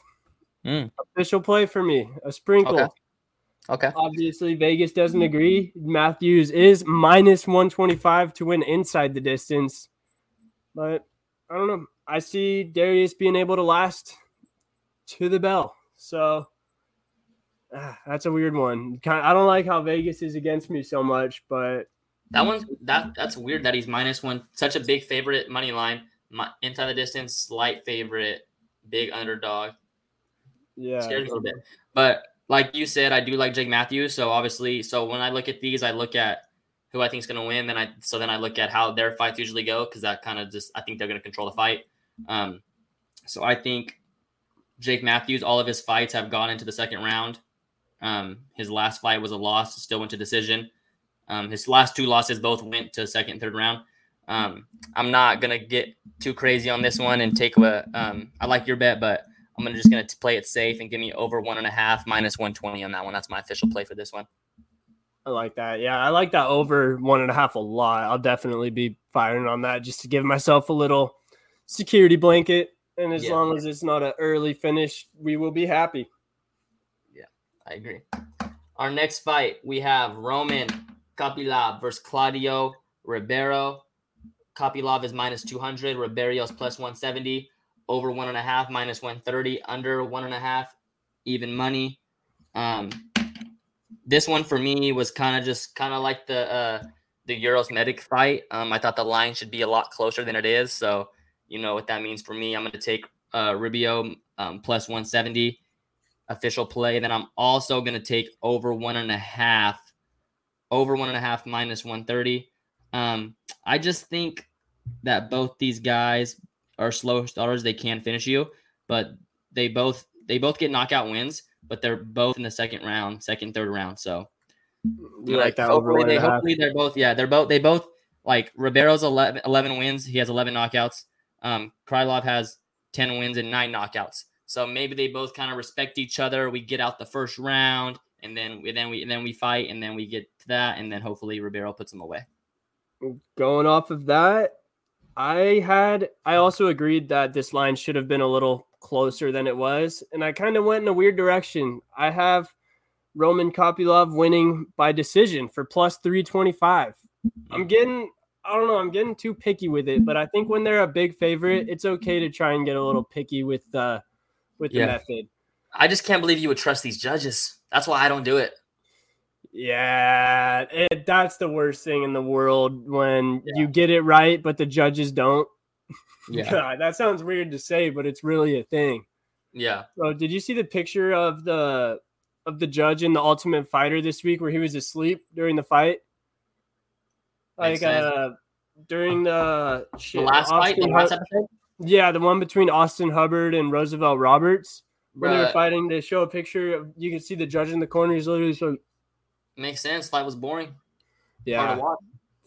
Mm. 0.67 0.91
Official 1.17 1.41
play 1.41 1.67
for 1.67 1.83
me. 1.83 2.09
A 2.25 2.33
sprinkle. 2.33 2.81
Okay. 2.81 2.89
okay. 3.69 3.93
Obviously, 3.95 4.55
Vegas 4.55 4.93
doesn't 4.93 5.23
agree. 5.23 5.73
Matthews 5.77 6.51
is 6.51 6.85
minus 6.87 7.47
125 7.47 8.33
to 8.35 8.47
win 8.47 8.63
inside 8.63 9.15
the 9.15 9.21
distance. 9.21 9.89
But 10.75 11.07
I 11.51 11.57
don't 11.57 11.69
know. 11.69 11.87
I 12.07 12.19
see 12.19 12.65
Darrius 12.65 13.15
being 13.15 13.37
able 13.37 13.57
to 13.57 13.63
last 13.63 14.17
to 15.07 15.29
the 15.29 15.41
bell. 15.41 15.77
So 15.97 16.47
ah, 17.75 17.99
that's 18.07 18.27
a 18.27 18.33
weird 18.33 18.55
one. 18.55 19.01
I 19.07 19.33
don't 19.33 19.47
like 19.47 19.67
how 19.67 19.83
Vegas 19.83 20.23
is 20.23 20.35
against 20.35 20.71
me 20.71 20.83
so 20.83 21.03
much, 21.03 21.45
but 21.49 21.89
that 22.31 22.45
one's 22.45 22.65
that 22.83 23.13
that's 23.17 23.37
weird 23.37 23.63
that 23.65 23.75
he's 23.75 23.87
minus 23.87 24.23
one. 24.23 24.43
Such 24.53 24.77
a 24.77 24.81
big 24.81 25.05
favorite 25.05 25.49
money 25.51 25.73
line, 25.73 26.03
my, 26.31 26.49
inside 26.63 26.87
the 26.87 26.95
distance, 26.95 27.37
slight 27.37 27.85
favorite, 27.85 28.49
big 28.89 29.11
underdog. 29.13 29.73
Yeah, 30.77 31.01
scares 31.01 31.25
me 31.25 31.31
a 31.31 31.35
little 31.35 31.43
bit. 31.43 31.55
But 31.95 32.23
like 32.49 32.75
you 32.75 32.87
said, 32.87 33.13
I 33.13 33.21
do 33.21 33.33
like 33.33 33.55
Jake 33.55 33.69
Matthews. 33.69 34.15
So 34.15 34.31
obviously, 34.31 34.83
so 34.83 35.07
when 35.07 35.21
I 35.21 35.31
look 35.31 35.49
at 35.49 35.61
these, 35.61 35.83
I 35.83 35.93
look 35.93 36.15
at 36.15 36.39
who 36.93 37.01
I 37.01 37.09
think 37.09 37.21
is 37.21 37.27
going 37.27 37.41
to 37.41 37.47
win. 37.47 37.67
Then 37.67 37.79
I 37.79 37.91
so 38.01 38.19
then 38.19 38.31
I 38.31 38.37
look 38.37 38.59
at 38.59 38.71
how 38.71 38.93
their 38.93 39.17
fights 39.17 39.39
usually 39.39 39.63
go 39.63 39.85
because 39.85 40.03
that 40.03 40.23
kind 40.23 40.39
of 40.39 40.51
just 40.51 40.71
I 40.75 40.83
think 40.83 40.99
they're 40.99 41.09
going 41.09 41.19
to 41.19 41.23
control 41.23 41.49
the 41.49 41.57
fight. 41.57 41.85
Um, 42.29 42.63
so 43.27 43.43
I 43.43 43.55
think 43.55 44.01
Jake 44.81 45.03
Matthews, 45.03 45.43
all 45.43 45.61
of 45.61 45.67
his 45.67 45.81
fights 45.81 46.13
have 46.13 46.31
gone 46.31 46.51
into 46.51 46.65
the 46.65 46.73
second 46.73 47.03
round. 47.03 47.41
Um, 48.03 48.39
his 48.55 48.71
last 48.71 49.01
fight 49.01 49.21
was 49.21 49.31
a 49.31 49.37
loss, 49.37 49.81
still 49.83 49.99
went 49.99 50.11
to 50.11 50.17
decision. 50.17 50.71
Um, 51.29 51.51
his 51.51 51.69
last 51.69 51.97
two 51.97 52.07
losses 52.07 52.39
both 52.39 52.63
went 52.63 52.93
to 52.95 53.07
second, 53.07 53.41
third 53.41 53.55
round. 53.55 53.81
Um, 54.29 54.67
I'm 54.95 55.11
not 55.11 55.41
gonna 55.41 55.59
get 55.59 55.95
too 56.21 56.35
crazy 56.35 56.71
on 56.71 56.83
this 56.83 56.99
one 56.99 57.21
and 57.21 57.37
take 57.37 57.57
a. 57.57 57.87
Um, 57.95 58.31
I 58.41 58.47
like 58.47 58.67
your 58.67 58.77
bet, 58.77 59.01
but 59.01 59.25
I'm 59.57 59.65
gonna 59.65 59.77
just 59.77 59.91
gonna 59.91 60.07
play 60.21 60.37
it 60.37 60.47
safe 60.47 60.81
and 60.81 60.91
give 60.91 61.01
me 61.01 61.13
over 61.13 61.41
one 61.41 61.59
and 61.59 61.67
a 61.67 61.71
half 61.71 62.07
minus 62.07 62.39
120 62.39 62.85
on 62.85 62.93
that 62.93 63.05
one. 63.05 63.13
That's 63.13 63.31
my 63.31 63.41
official 63.41 63.69
play 63.71 63.85
for 63.85 63.95
this 63.95 64.13
one. 64.13 64.27
I 65.27 65.31
like 65.31 65.55
that. 65.55 65.81
Yeah, 65.81 65.99
I 65.99 66.11
like 66.11 66.33
that 66.33 66.49
over 66.49 66.97
one 66.97 67.23
and 67.23 67.31
a 67.31 67.35
half 67.35 67.55
a 67.55 67.59
lot. 67.59 68.05
I'll 68.05 68.19
definitely 68.19 68.71
be 68.71 68.99
firing 69.13 69.47
on 69.47 69.63
that 69.63 69.83
just 69.83 70.01
to 70.03 70.09
give 70.09 70.25
myself 70.25 70.69
a 70.69 70.75
little 70.75 71.17
security 71.67 72.17
blanket. 72.17 72.71
And 72.97 73.13
as 73.13 73.25
yeah. 73.25 73.33
long 73.33 73.57
as 73.57 73.65
it's 73.65 73.83
not 73.83 74.03
an 74.03 74.13
early 74.19 74.55
finish, 74.55 75.09
we 75.19 75.37
will 75.37 75.51
be 75.51 75.67
happy. 75.67 76.09
Yeah, 77.13 77.25
I 77.67 77.75
agree. 77.75 78.01
Our 78.77 78.91
next 78.91 79.21
fight, 79.21 79.57
we 79.65 79.81
have 79.81 80.17
Roman 80.17 80.69
Kopylov 81.17 81.81
versus 81.81 82.01
Claudio 82.01 82.73
Ribeiro. 83.05 83.83
Kopylov 84.57 85.05
is 85.05 85.13
minus 85.13 85.43
200. 85.43 85.97
Ribeiro's 85.97 86.53
plus 86.53 86.79
170. 86.79 87.51
Over 87.89 88.11
one 88.11 88.29
and 88.29 88.37
a 88.37 88.43
half, 88.43 88.71
minus 88.71 89.03
130. 89.03 89.63
Under 89.63 90.05
one 90.05 90.25
and 90.25 90.33
a 90.33 90.39
half, 90.39 90.75
even 91.25 91.55
money. 91.55 91.99
Um, 92.55 92.91
this 94.07 94.29
one 94.29 94.45
for 94.45 94.59
me 94.59 94.93
was 94.93 95.11
kind 95.11 95.37
of 95.37 95.45
just 95.45 95.75
kind 95.75 95.93
of 95.93 96.03
like 96.03 96.27
the 96.27 96.53
uh, 96.53 96.83
the 97.27 97.35
Uros 97.35 97.71
Medic 97.71 98.01
fight. 98.01 98.43
Um, 98.51 98.73
I 98.73 98.79
thought 98.79 98.97
the 98.97 99.05
line 99.05 99.35
should 99.35 99.51
be 99.51 99.63
a 99.63 99.69
lot 99.69 99.91
closer 99.91 100.25
than 100.25 100.37
it 100.37 100.45
is. 100.45 100.73
So, 100.73 101.09
you 101.49 101.59
know 101.59 101.75
what 101.75 101.87
that 101.89 102.03
means 102.03 102.23
for 102.23 102.35
me. 102.35 102.55
I'm 102.55 102.63
going 102.63 102.73
to 102.73 102.79
take 102.79 103.07
uh, 103.33 103.55
Ribeiro 103.57 104.15
um, 104.39 104.61
plus 104.61 104.89
170 104.89 105.59
official 106.29 106.67
play. 106.67 106.99
Then 106.99 107.13
I'm 107.13 107.27
also 107.37 107.81
going 107.81 107.95
to 107.95 108.01
take 108.01 108.29
over 108.43 108.73
one 108.73 108.97
and 108.97 109.11
a 109.11 109.19
half, 109.19 109.81
over 110.71 110.97
one 110.97 111.09
and 111.09 111.17
a 111.17 111.21
half 111.21 111.47
minus 111.47 111.85
130. 111.85 112.49
Um, 112.93 113.35
I 113.65 113.79
just 113.79 114.07
think 114.07 114.49
that 115.03 115.31
both 115.31 115.57
these 115.59 115.81
guys 115.81 116.41
are 116.79 116.93
slow 116.93 117.27
starters. 117.27 117.63
They 117.63 117.75
can 117.75 118.01
finish 118.01 118.27
you, 118.27 118.47
but 118.89 119.13
they 119.53 119.69
both 119.69 120.07
they 120.27 120.39
both 120.39 120.59
get 120.59 120.71
knockout 120.71 121.11
wins, 121.11 121.43
but 121.67 121.83
they're 121.83 121.97
both 121.97 122.37
in 122.37 122.43
the 122.43 122.51
second 122.51 122.83
round, 122.83 123.23
second, 123.23 123.53
third 123.55 123.69
round. 123.69 123.99
So 123.99 124.29
You 124.85 125.37
like 125.37 125.57
that 125.57 125.69
hopefully, 125.69 126.05
they, 126.05 126.17
and 126.17 126.19
a 126.19 126.21
half? 126.21 126.31
hopefully 126.33 126.55
they're 126.55 126.75
both 126.75 126.97
yeah 126.97 127.15
they're 127.15 127.27
both 127.27 127.49
they 127.49 127.59
both 127.59 127.87
like 128.25 128.53
Ribeiro's 128.55 129.03
11, 129.03 129.43
11 129.45 129.77
wins 129.77 130.05
he 130.05 130.19
has 130.19 130.31
11 130.31 130.55
knockouts 130.55 131.05
um 131.45 131.71
Krylov 131.89 132.25
has 132.25 132.59
10 132.93 133.19
wins 133.19 133.37
and 133.37 133.51
9 133.51 133.73
knockouts 133.73 134.25
so 134.47 134.67
maybe 134.67 134.95
they 134.95 135.09
both 135.09 135.35
kind 135.35 135.51
of 135.51 135.57
respect 135.57 135.99
each 135.99 136.19
other 136.19 136.51
we 136.51 136.61
get 136.61 136.81
out 136.81 136.99
the 136.99 137.07
first 137.07 137.39
round 137.39 137.99
and 138.23 138.37
then 138.37 138.63
and 138.67 138.77
then 138.77 138.91
we 138.91 139.03
and 139.03 139.11
then 139.11 139.23
we 139.23 139.33
fight 139.33 139.71
and 139.71 139.81
then 139.81 139.95
we 139.95 140.07
get 140.07 140.27
to 140.41 140.49
that 140.49 140.79
and 140.79 140.91
then 140.91 141.01
hopefully 141.01 141.39
Ribeiro 141.39 141.73
puts 141.73 141.93
them 141.93 142.01
away 142.01 142.27
going 143.37 143.67
off 143.67 143.91
of 143.91 144.07
that, 144.07 144.53
I 145.17 145.63
had 145.65 146.11
I 146.25 146.37
also 146.37 146.69
agreed 146.69 147.09
that 147.09 147.33
this 147.33 147.53
line 147.53 147.77
should 147.77 147.97
have 147.97 148.09
been 148.09 148.21
a 148.21 148.27
little 148.27 148.67
closer 148.81 149.33
than 149.33 149.47
it 149.47 149.57
was, 149.57 150.03
and 150.13 150.25
I 150.25 150.33
kind 150.33 150.57
of 150.57 150.65
went 150.65 150.83
in 150.83 150.89
a 150.89 150.93
weird 150.93 151.17
direction. 151.17 151.81
I 151.97 152.11
have 152.11 152.53
Roman 153.15 153.53
Kopylov 153.53 154.15
winning 154.15 154.67
by 154.77 154.93
decision 154.93 155.49
for 155.49 155.65
plus 155.65 155.99
325. 155.99 156.95
I'm 157.51 157.67
getting 157.67 158.11
I 158.45 158.55
don't 158.57 158.67
know, 158.67 158.77
I'm 158.77 158.91
getting 158.91 159.15
too 159.15 159.35
picky 159.35 159.69
with 159.69 159.89
it, 159.89 160.05
but 160.05 160.17
I 160.17 160.27
think 160.27 160.49
when 160.49 160.65
they're 160.65 160.83
a 160.83 160.87
big 160.89 161.17
favorite, 161.17 161.67
it's 161.69 161.85
okay 161.85 162.19
to 162.21 162.29
try 162.29 162.53
and 162.53 162.67
get 162.67 162.77
a 162.77 162.83
little 162.85 163.05
picky 163.05 163.43
with 163.43 163.63
uh 163.75 164.01
with 164.59 164.73
the 164.73 164.81
Yeah. 164.81 164.87
method. 164.87 165.29
I 165.73 165.89
just 165.89 166.05
can't 166.05 166.21
believe 166.21 166.39
you 166.39 166.49
would 166.49 166.59
trust 166.59 166.83
these 166.83 166.99
judges 166.99 167.57
that's 167.73 167.87
why 167.89 168.05
I 168.05 168.09
don't 168.09 168.23
do 168.23 168.37
it 168.37 168.55
Yeah, 169.53 170.67
it, 170.71 171.07
that's 171.07 171.37
the 171.37 171.49
worst 171.49 171.85
thing 171.85 172.03
in 172.03 172.13
the 172.13 172.23
world 172.23 172.89
when 172.89 173.43
Yeah. 173.45 173.63
you 173.63 173.69
get 173.69 173.91
it 173.91 174.01
right, 174.03 174.43
but 174.43 174.57
the 174.57 174.67
judges 174.67 175.13
don't. 175.13 175.49
yeah 176.31 176.51
God, 176.51 176.81
that 176.81 176.97
sounds 176.97 177.23
weird 177.23 177.51
to 177.53 177.59
say, 177.59 177.91
but 177.91 178.07
it's 178.07 178.25
really 178.25 178.59
a 178.59 178.65
thing. 178.65 179.05
yeah 179.53 179.85
So, 179.99 180.13
did 180.13 180.33
you 180.33 180.41
see 180.41 180.55
the 180.55 180.65
picture 180.65 181.13
of 181.13 181.45
the 181.45 182.01
of 182.47 182.59
the 182.59 182.67
judge 182.67 183.03
in 183.03 183.13
the 183.13 183.23
Ultimate 183.23 183.69
Fighter 183.69 184.03
this 184.03 184.23
week 184.25 184.41
where 184.41 184.51
he 184.51 184.59
was 184.59 184.75
asleep 184.75 185.25
during 185.35 185.57
the 185.57 185.63
fight? 185.63 185.99
Like 187.59 187.83
uh 187.83 188.31
during 188.89 189.23
the 189.23 189.87
the 189.93 189.99
shit, 189.99 190.23
last 190.23 190.51
fight 190.51 190.77
the 190.77 190.89
last 190.89 191.13
episode 191.13 191.47
yeah, 191.81 192.13
the 192.13 192.21
one 192.21 192.39
between 192.39 192.71
Austin 192.71 193.11
Hubbard 193.11 193.55
and 193.55 193.71
Roosevelt 193.71 194.19
Roberts 194.19 194.83
when 195.15 195.33
they 195.33 195.39
were 195.39 195.53
fighting. 195.53 195.89
They 195.89 196.01
show 196.01 196.23
a 196.23 196.27
picture 196.27 196.75
of 196.75 196.93
you 196.97 197.11
can 197.11 197.21
see 197.21 197.35
the 197.35 197.47
judge 197.47 197.71
in 197.71 197.81
the 197.81 197.87
corner. 197.87 198.15
He's 198.15 198.29
literally 198.29 198.55
so 198.55 198.77
makes 199.57 199.81
sense 199.81 200.09
fight 200.09 200.25
was 200.25 200.35
boring 200.35 200.75
yeah. 201.45 201.79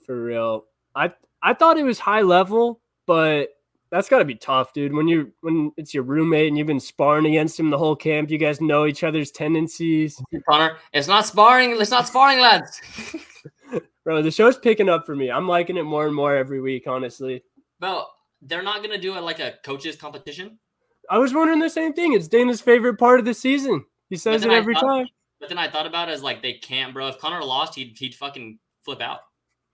For 0.06 0.24
real. 0.24 0.66
I 0.96 1.14
I 1.42 1.54
thought 1.54 1.78
it 1.78 1.84
was 1.84 2.00
high 2.00 2.22
level, 2.22 2.82
but 3.06 3.50
that's 3.90 4.10
got 4.10 4.20
to 4.20 4.26
be 4.26 4.36
tough, 4.36 4.74
dude. 4.74 4.94
When 4.94 5.08
you 5.08 5.32
when 5.42 5.72
it's 5.78 5.94
your 5.94 6.04
roommate 6.04 6.48
and 6.48 6.58
you've 6.58 6.68
been 6.68 6.80
sparring 6.80 7.26
against 7.26 7.60
him 7.60 7.70
the 7.70 7.78
whole 7.78 7.96
camp, 7.96 8.30
you 8.30 8.38
guys 8.38 8.62
know 8.62 8.86
each 8.86 9.04
other's 9.04 9.32
tendencies. 9.32 10.22
Conor 10.50 10.78
it's 10.94 11.08
not 11.08 11.26
sparring 11.26 11.80
it's 11.80 11.92
not 11.92 12.08
sparring 12.08 12.40
lads 12.40 12.82
Bro, 14.08 14.22
the 14.22 14.32
show's 14.32 14.58
picking 14.58 14.88
up 14.88 15.06
for 15.06 15.18
me. 15.18 15.30
I'm 15.30 15.50
liking 15.50 15.76
it 15.76 15.84
more 15.84 16.06
and 16.08 16.16
more 16.16 16.34
every 16.34 16.62
week, 16.62 16.88
honestly. 16.88 17.44
Bro, 17.82 18.06
they're 18.42 18.64
not 18.64 18.82
gonna 18.82 18.98
do 18.98 19.14
it 19.18 19.20
like 19.20 19.42
a 19.42 19.56
coaches 19.66 19.98
competition. 19.98 20.60
I 21.10 21.18
was 21.18 21.34
wondering 21.34 21.60
the 21.60 21.70
same 21.70 21.92
thing. 21.92 22.14
It's 22.14 22.30
Dana's 22.30 22.62
favorite 22.62 22.98
part 22.98 23.20
of 23.20 23.26
the 23.26 23.34
season. 23.34 23.84
He 24.10 24.16
says 24.16 24.46
it 24.46 24.50
every 24.50 24.76
thought- 24.76 24.84
time. 25.00 25.08
But 25.42 25.50
then 25.50 25.58
I 25.58 25.68
thought 25.70 25.86
about 25.86 26.08
it 26.08 26.14
as 26.14 26.24
like 26.24 26.42
they 26.42 26.54
can't, 26.54 26.94
bro. 26.94 27.10
If 27.10 27.20
Conor 27.20 27.44
lost, 27.44 27.76
he'd 27.76 27.98
he'd 27.98 28.16
fucking 28.16 28.60
flip 28.86 29.02
out. 29.02 29.20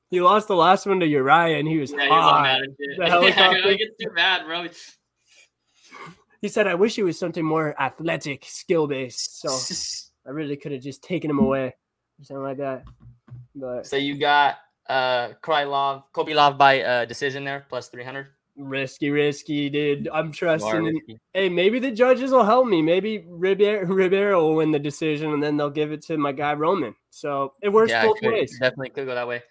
He 0.10 0.20
lost 0.20 0.48
the 0.48 0.56
last 0.56 0.88
one 0.88 1.00
to 1.02 1.06
Uriah 1.06 1.60
and 1.60 1.68
he 1.68 1.78
was 1.78 1.92
Yeah, 1.92 2.02
he 2.06 2.10
was 2.10 2.34
all 2.34 2.42
mad. 2.42 2.62
The 2.80 2.96
yeah, 2.98 3.10
helicopter. 3.10 3.70
it 3.70 3.78
gets 3.78 3.92
too 4.02 4.10
bad, 4.16 4.46
bro. 4.48 4.66
He 6.42 6.48
said, 6.48 6.66
I 6.66 6.74
wish 6.74 6.98
it 6.98 7.04
was 7.04 7.20
something 7.20 7.46
more 7.46 7.80
athletic, 7.80 8.46
skill 8.46 8.88
based. 8.88 9.42
So 9.42 10.10
I 10.28 10.32
really 10.32 10.58
could 10.58 10.72
have 10.72 10.82
just 10.82 11.04
taken 11.04 11.30
him 11.30 11.38
away 11.38 11.68
or 11.68 12.24
something 12.24 12.44
like 12.44 12.58
that. 12.58 12.84
But 13.56 13.86
so 13.88 13.96
you 13.98 14.18
got 14.18 14.58
uh 14.90 15.30
Krylov, 15.42 16.04
Kopylov 16.13 16.58
by 16.58 16.82
uh 16.82 17.06
decision 17.06 17.44
there, 17.44 17.66
plus 17.70 17.88
three 17.90 18.04
hundred. 18.04 18.28
risky, 18.56 19.10
risky, 19.10 19.70
dude. 19.70 20.08
I'm 20.13 20.32
trusting 20.32 20.86
in 20.86 21.20
Hey, 21.34 21.50
maybe 21.50 21.80
the 21.80 21.92
judges 21.92 22.32
will 22.32 22.44
help 22.44 22.68
me. 22.68 22.82
Maybe 22.82 23.25
Ribeiro, 23.28 23.86
Ribeiro 23.86 24.42
will 24.42 24.56
win 24.56 24.72
the 24.72 24.80
decision, 24.80 25.34
and 25.34 25.42
then 25.42 25.58
they'll 25.58 25.70
give 25.70 25.92
it 25.92 26.02
to 26.04 26.18
my 26.18 26.32
guy 26.32 26.54
Roman. 26.54 26.96
So 27.10 27.54
it 27.62 27.70
works 27.70 27.92
Yeah, 27.92 28.06
both 28.06 28.20
could, 28.20 28.34
ways. 28.34 28.58
definitely 28.60 28.90
could 28.90 29.08
go 29.08 29.16
that 29.16 29.28
way. 29.28 29.42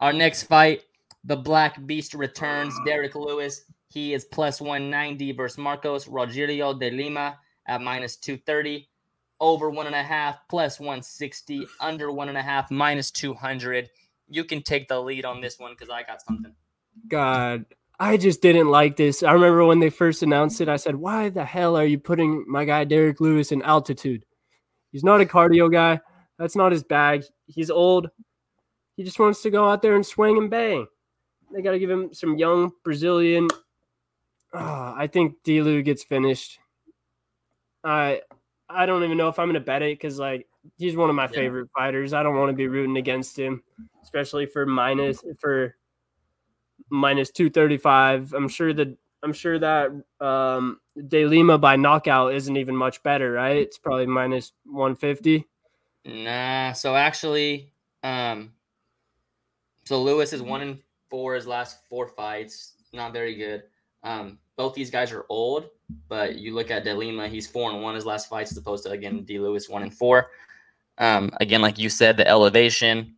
Our 0.00 0.12
next 0.12 0.44
fight, 0.44 0.82
the 1.24 1.36
Black 1.36 1.84
Beast 1.86 2.14
returns. 2.14 2.74
Derrick 2.86 3.14
Lewis, 3.14 3.64
he 3.88 4.14
is 4.14 4.24
plus 4.24 4.60
190 4.60 5.32
versus 5.32 5.58
Marcos 5.58 6.06
Rogerio 6.06 6.78
de 6.78 6.90
Lima 6.90 7.38
at 7.66 7.80
minus 7.82 8.16
230. 8.16 8.88
Over 9.40 9.70
one 9.70 9.86
and 9.86 9.94
a 9.94 10.02
half, 10.02 10.36
plus 10.48 10.78
160. 10.78 11.66
Under 11.80 12.12
one 12.12 12.28
and 12.28 12.38
a 12.38 12.42
half, 12.42 12.70
minus 12.70 13.10
200. 13.10 13.88
You 14.28 14.44
can 14.44 14.62
take 14.62 14.88
the 14.88 15.00
lead 15.00 15.24
on 15.24 15.40
this 15.40 15.58
one 15.58 15.72
because 15.72 15.88
I 15.88 16.02
got 16.02 16.22
something. 16.22 16.54
God, 17.08 17.64
I 17.98 18.16
just 18.16 18.42
didn't 18.42 18.68
like 18.68 18.96
this. 18.96 19.22
I 19.22 19.32
remember 19.32 19.64
when 19.64 19.80
they 19.80 19.90
first 19.90 20.22
announced 20.22 20.60
it, 20.60 20.68
I 20.68 20.76
said, 20.76 20.96
"Why 20.96 21.28
the 21.28 21.44
hell 21.44 21.76
are 21.76 21.84
you 21.84 21.98
putting 21.98 22.44
my 22.48 22.64
guy 22.64 22.84
Derrick 22.84 23.20
Lewis 23.20 23.52
in 23.52 23.62
altitude? 23.62 24.24
He's 24.92 25.04
not 25.04 25.20
a 25.20 25.26
cardio 25.26 25.70
guy. 25.70 26.00
That's 26.38 26.56
not 26.56 26.72
his 26.72 26.82
bag. 26.82 27.24
He's 27.46 27.70
old. 27.70 28.10
He 28.96 29.04
just 29.04 29.18
wants 29.18 29.42
to 29.42 29.50
go 29.50 29.68
out 29.68 29.82
there 29.82 29.94
and 29.94 30.04
swing 30.04 30.38
and 30.38 30.50
bang. 30.50 30.86
They 31.52 31.62
got 31.62 31.72
to 31.72 31.78
give 31.78 31.90
him 31.90 32.12
some 32.12 32.38
young 32.38 32.72
Brazilian. 32.84 33.48
Ah, 34.52 34.94
I 34.96 35.06
think 35.06 35.36
Delu 35.44 35.84
gets 35.84 36.02
finished. 36.02 36.58
I 37.84 38.22
I 38.72 38.86
don't 38.86 39.04
even 39.04 39.18
know 39.18 39.28
if 39.28 39.38
I'm 39.38 39.48
gonna 39.48 39.60
bet 39.60 39.82
it 39.82 39.98
because 39.98 40.18
like 40.18 40.46
he's 40.78 40.96
one 40.96 41.10
of 41.10 41.16
my 41.16 41.24
Yeah. 41.24 41.28
favorite 41.28 41.68
fighters. 41.76 42.12
I 42.12 42.22
don't 42.22 42.36
want 42.36 42.50
to 42.50 42.56
be 42.56 42.68
rooting 42.68 42.96
against 42.96 43.38
him, 43.38 43.62
especially 44.02 44.46
for 44.46 44.66
minus 44.66 45.22
for 45.38 45.76
minus 46.90 47.30
two 47.30 47.50
thirty 47.50 47.76
five. 47.76 48.32
I'm 48.32 48.48
sure 48.48 48.72
that 48.72 48.96
I'm 49.22 49.32
sure 49.32 49.58
that 49.58 49.90
um 50.20 50.80
De 51.08 51.26
Lima 51.26 51.58
by 51.58 51.76
knockout 51.76 52.34
isn't 52.34 52.56
even 52.56 52.76
much 52.76 53.02
better, 53.02 53.32
right? 53.32 53.56
It's 53.56 53.78
probably 53.78 54.06
minus 54.06 54.52
one 54.64 54.96
fifty. 54.96 55.46
Nah, 56.04 56.72
so 56.72 56.96
actually, 56.96 57.72
um, 58.02 58.52
so 59.84 60.02
Lewis 60.02 60.32
is 60.32 60.40
one 60.42 60.62
in 60.62 60.82
four 61.10 61.34
his 61.34 61.46
last 61.46 61.86
four 61.88 62.08
fights. 62.08 62.74
Not 62.92 63.12
very 63.12 63.34
good. 63.34 63.64
Um, 64.02 64.38
both 64.60 64.74
these 64.74 64.90
guys 64.90 65.10
are 65.10 65.24
old, 65.30 65.70
but 66.06 66.36
you 66.36 66.54
look 66.54 66.70
at 66.70 66.84
De 66.84 66.94
Lima, 66.94 67.28
he's 67.28 67.46
four 67.46 67.70
and 67.70 67.82
one 67.82 67.94
his 67.94 68.04
last 68.04 68.28
fights, 68.28 68.50
as 68.50 68.58
opposed 68.58 68.84
to 68.84 68.90
again 68.90 69.24
D 69.24 69.38
Lewis 69.38 69.70
one 69.70 69.82
and 69.82 69.94
four. 69.94 70.32
Um, 70.98 71.30
again, 71.40 71.62
like 71.62 71.78
you 71.78 71.88
said, 71.88 72.18
the 72.18 72.28
elevation. 72.28 73.16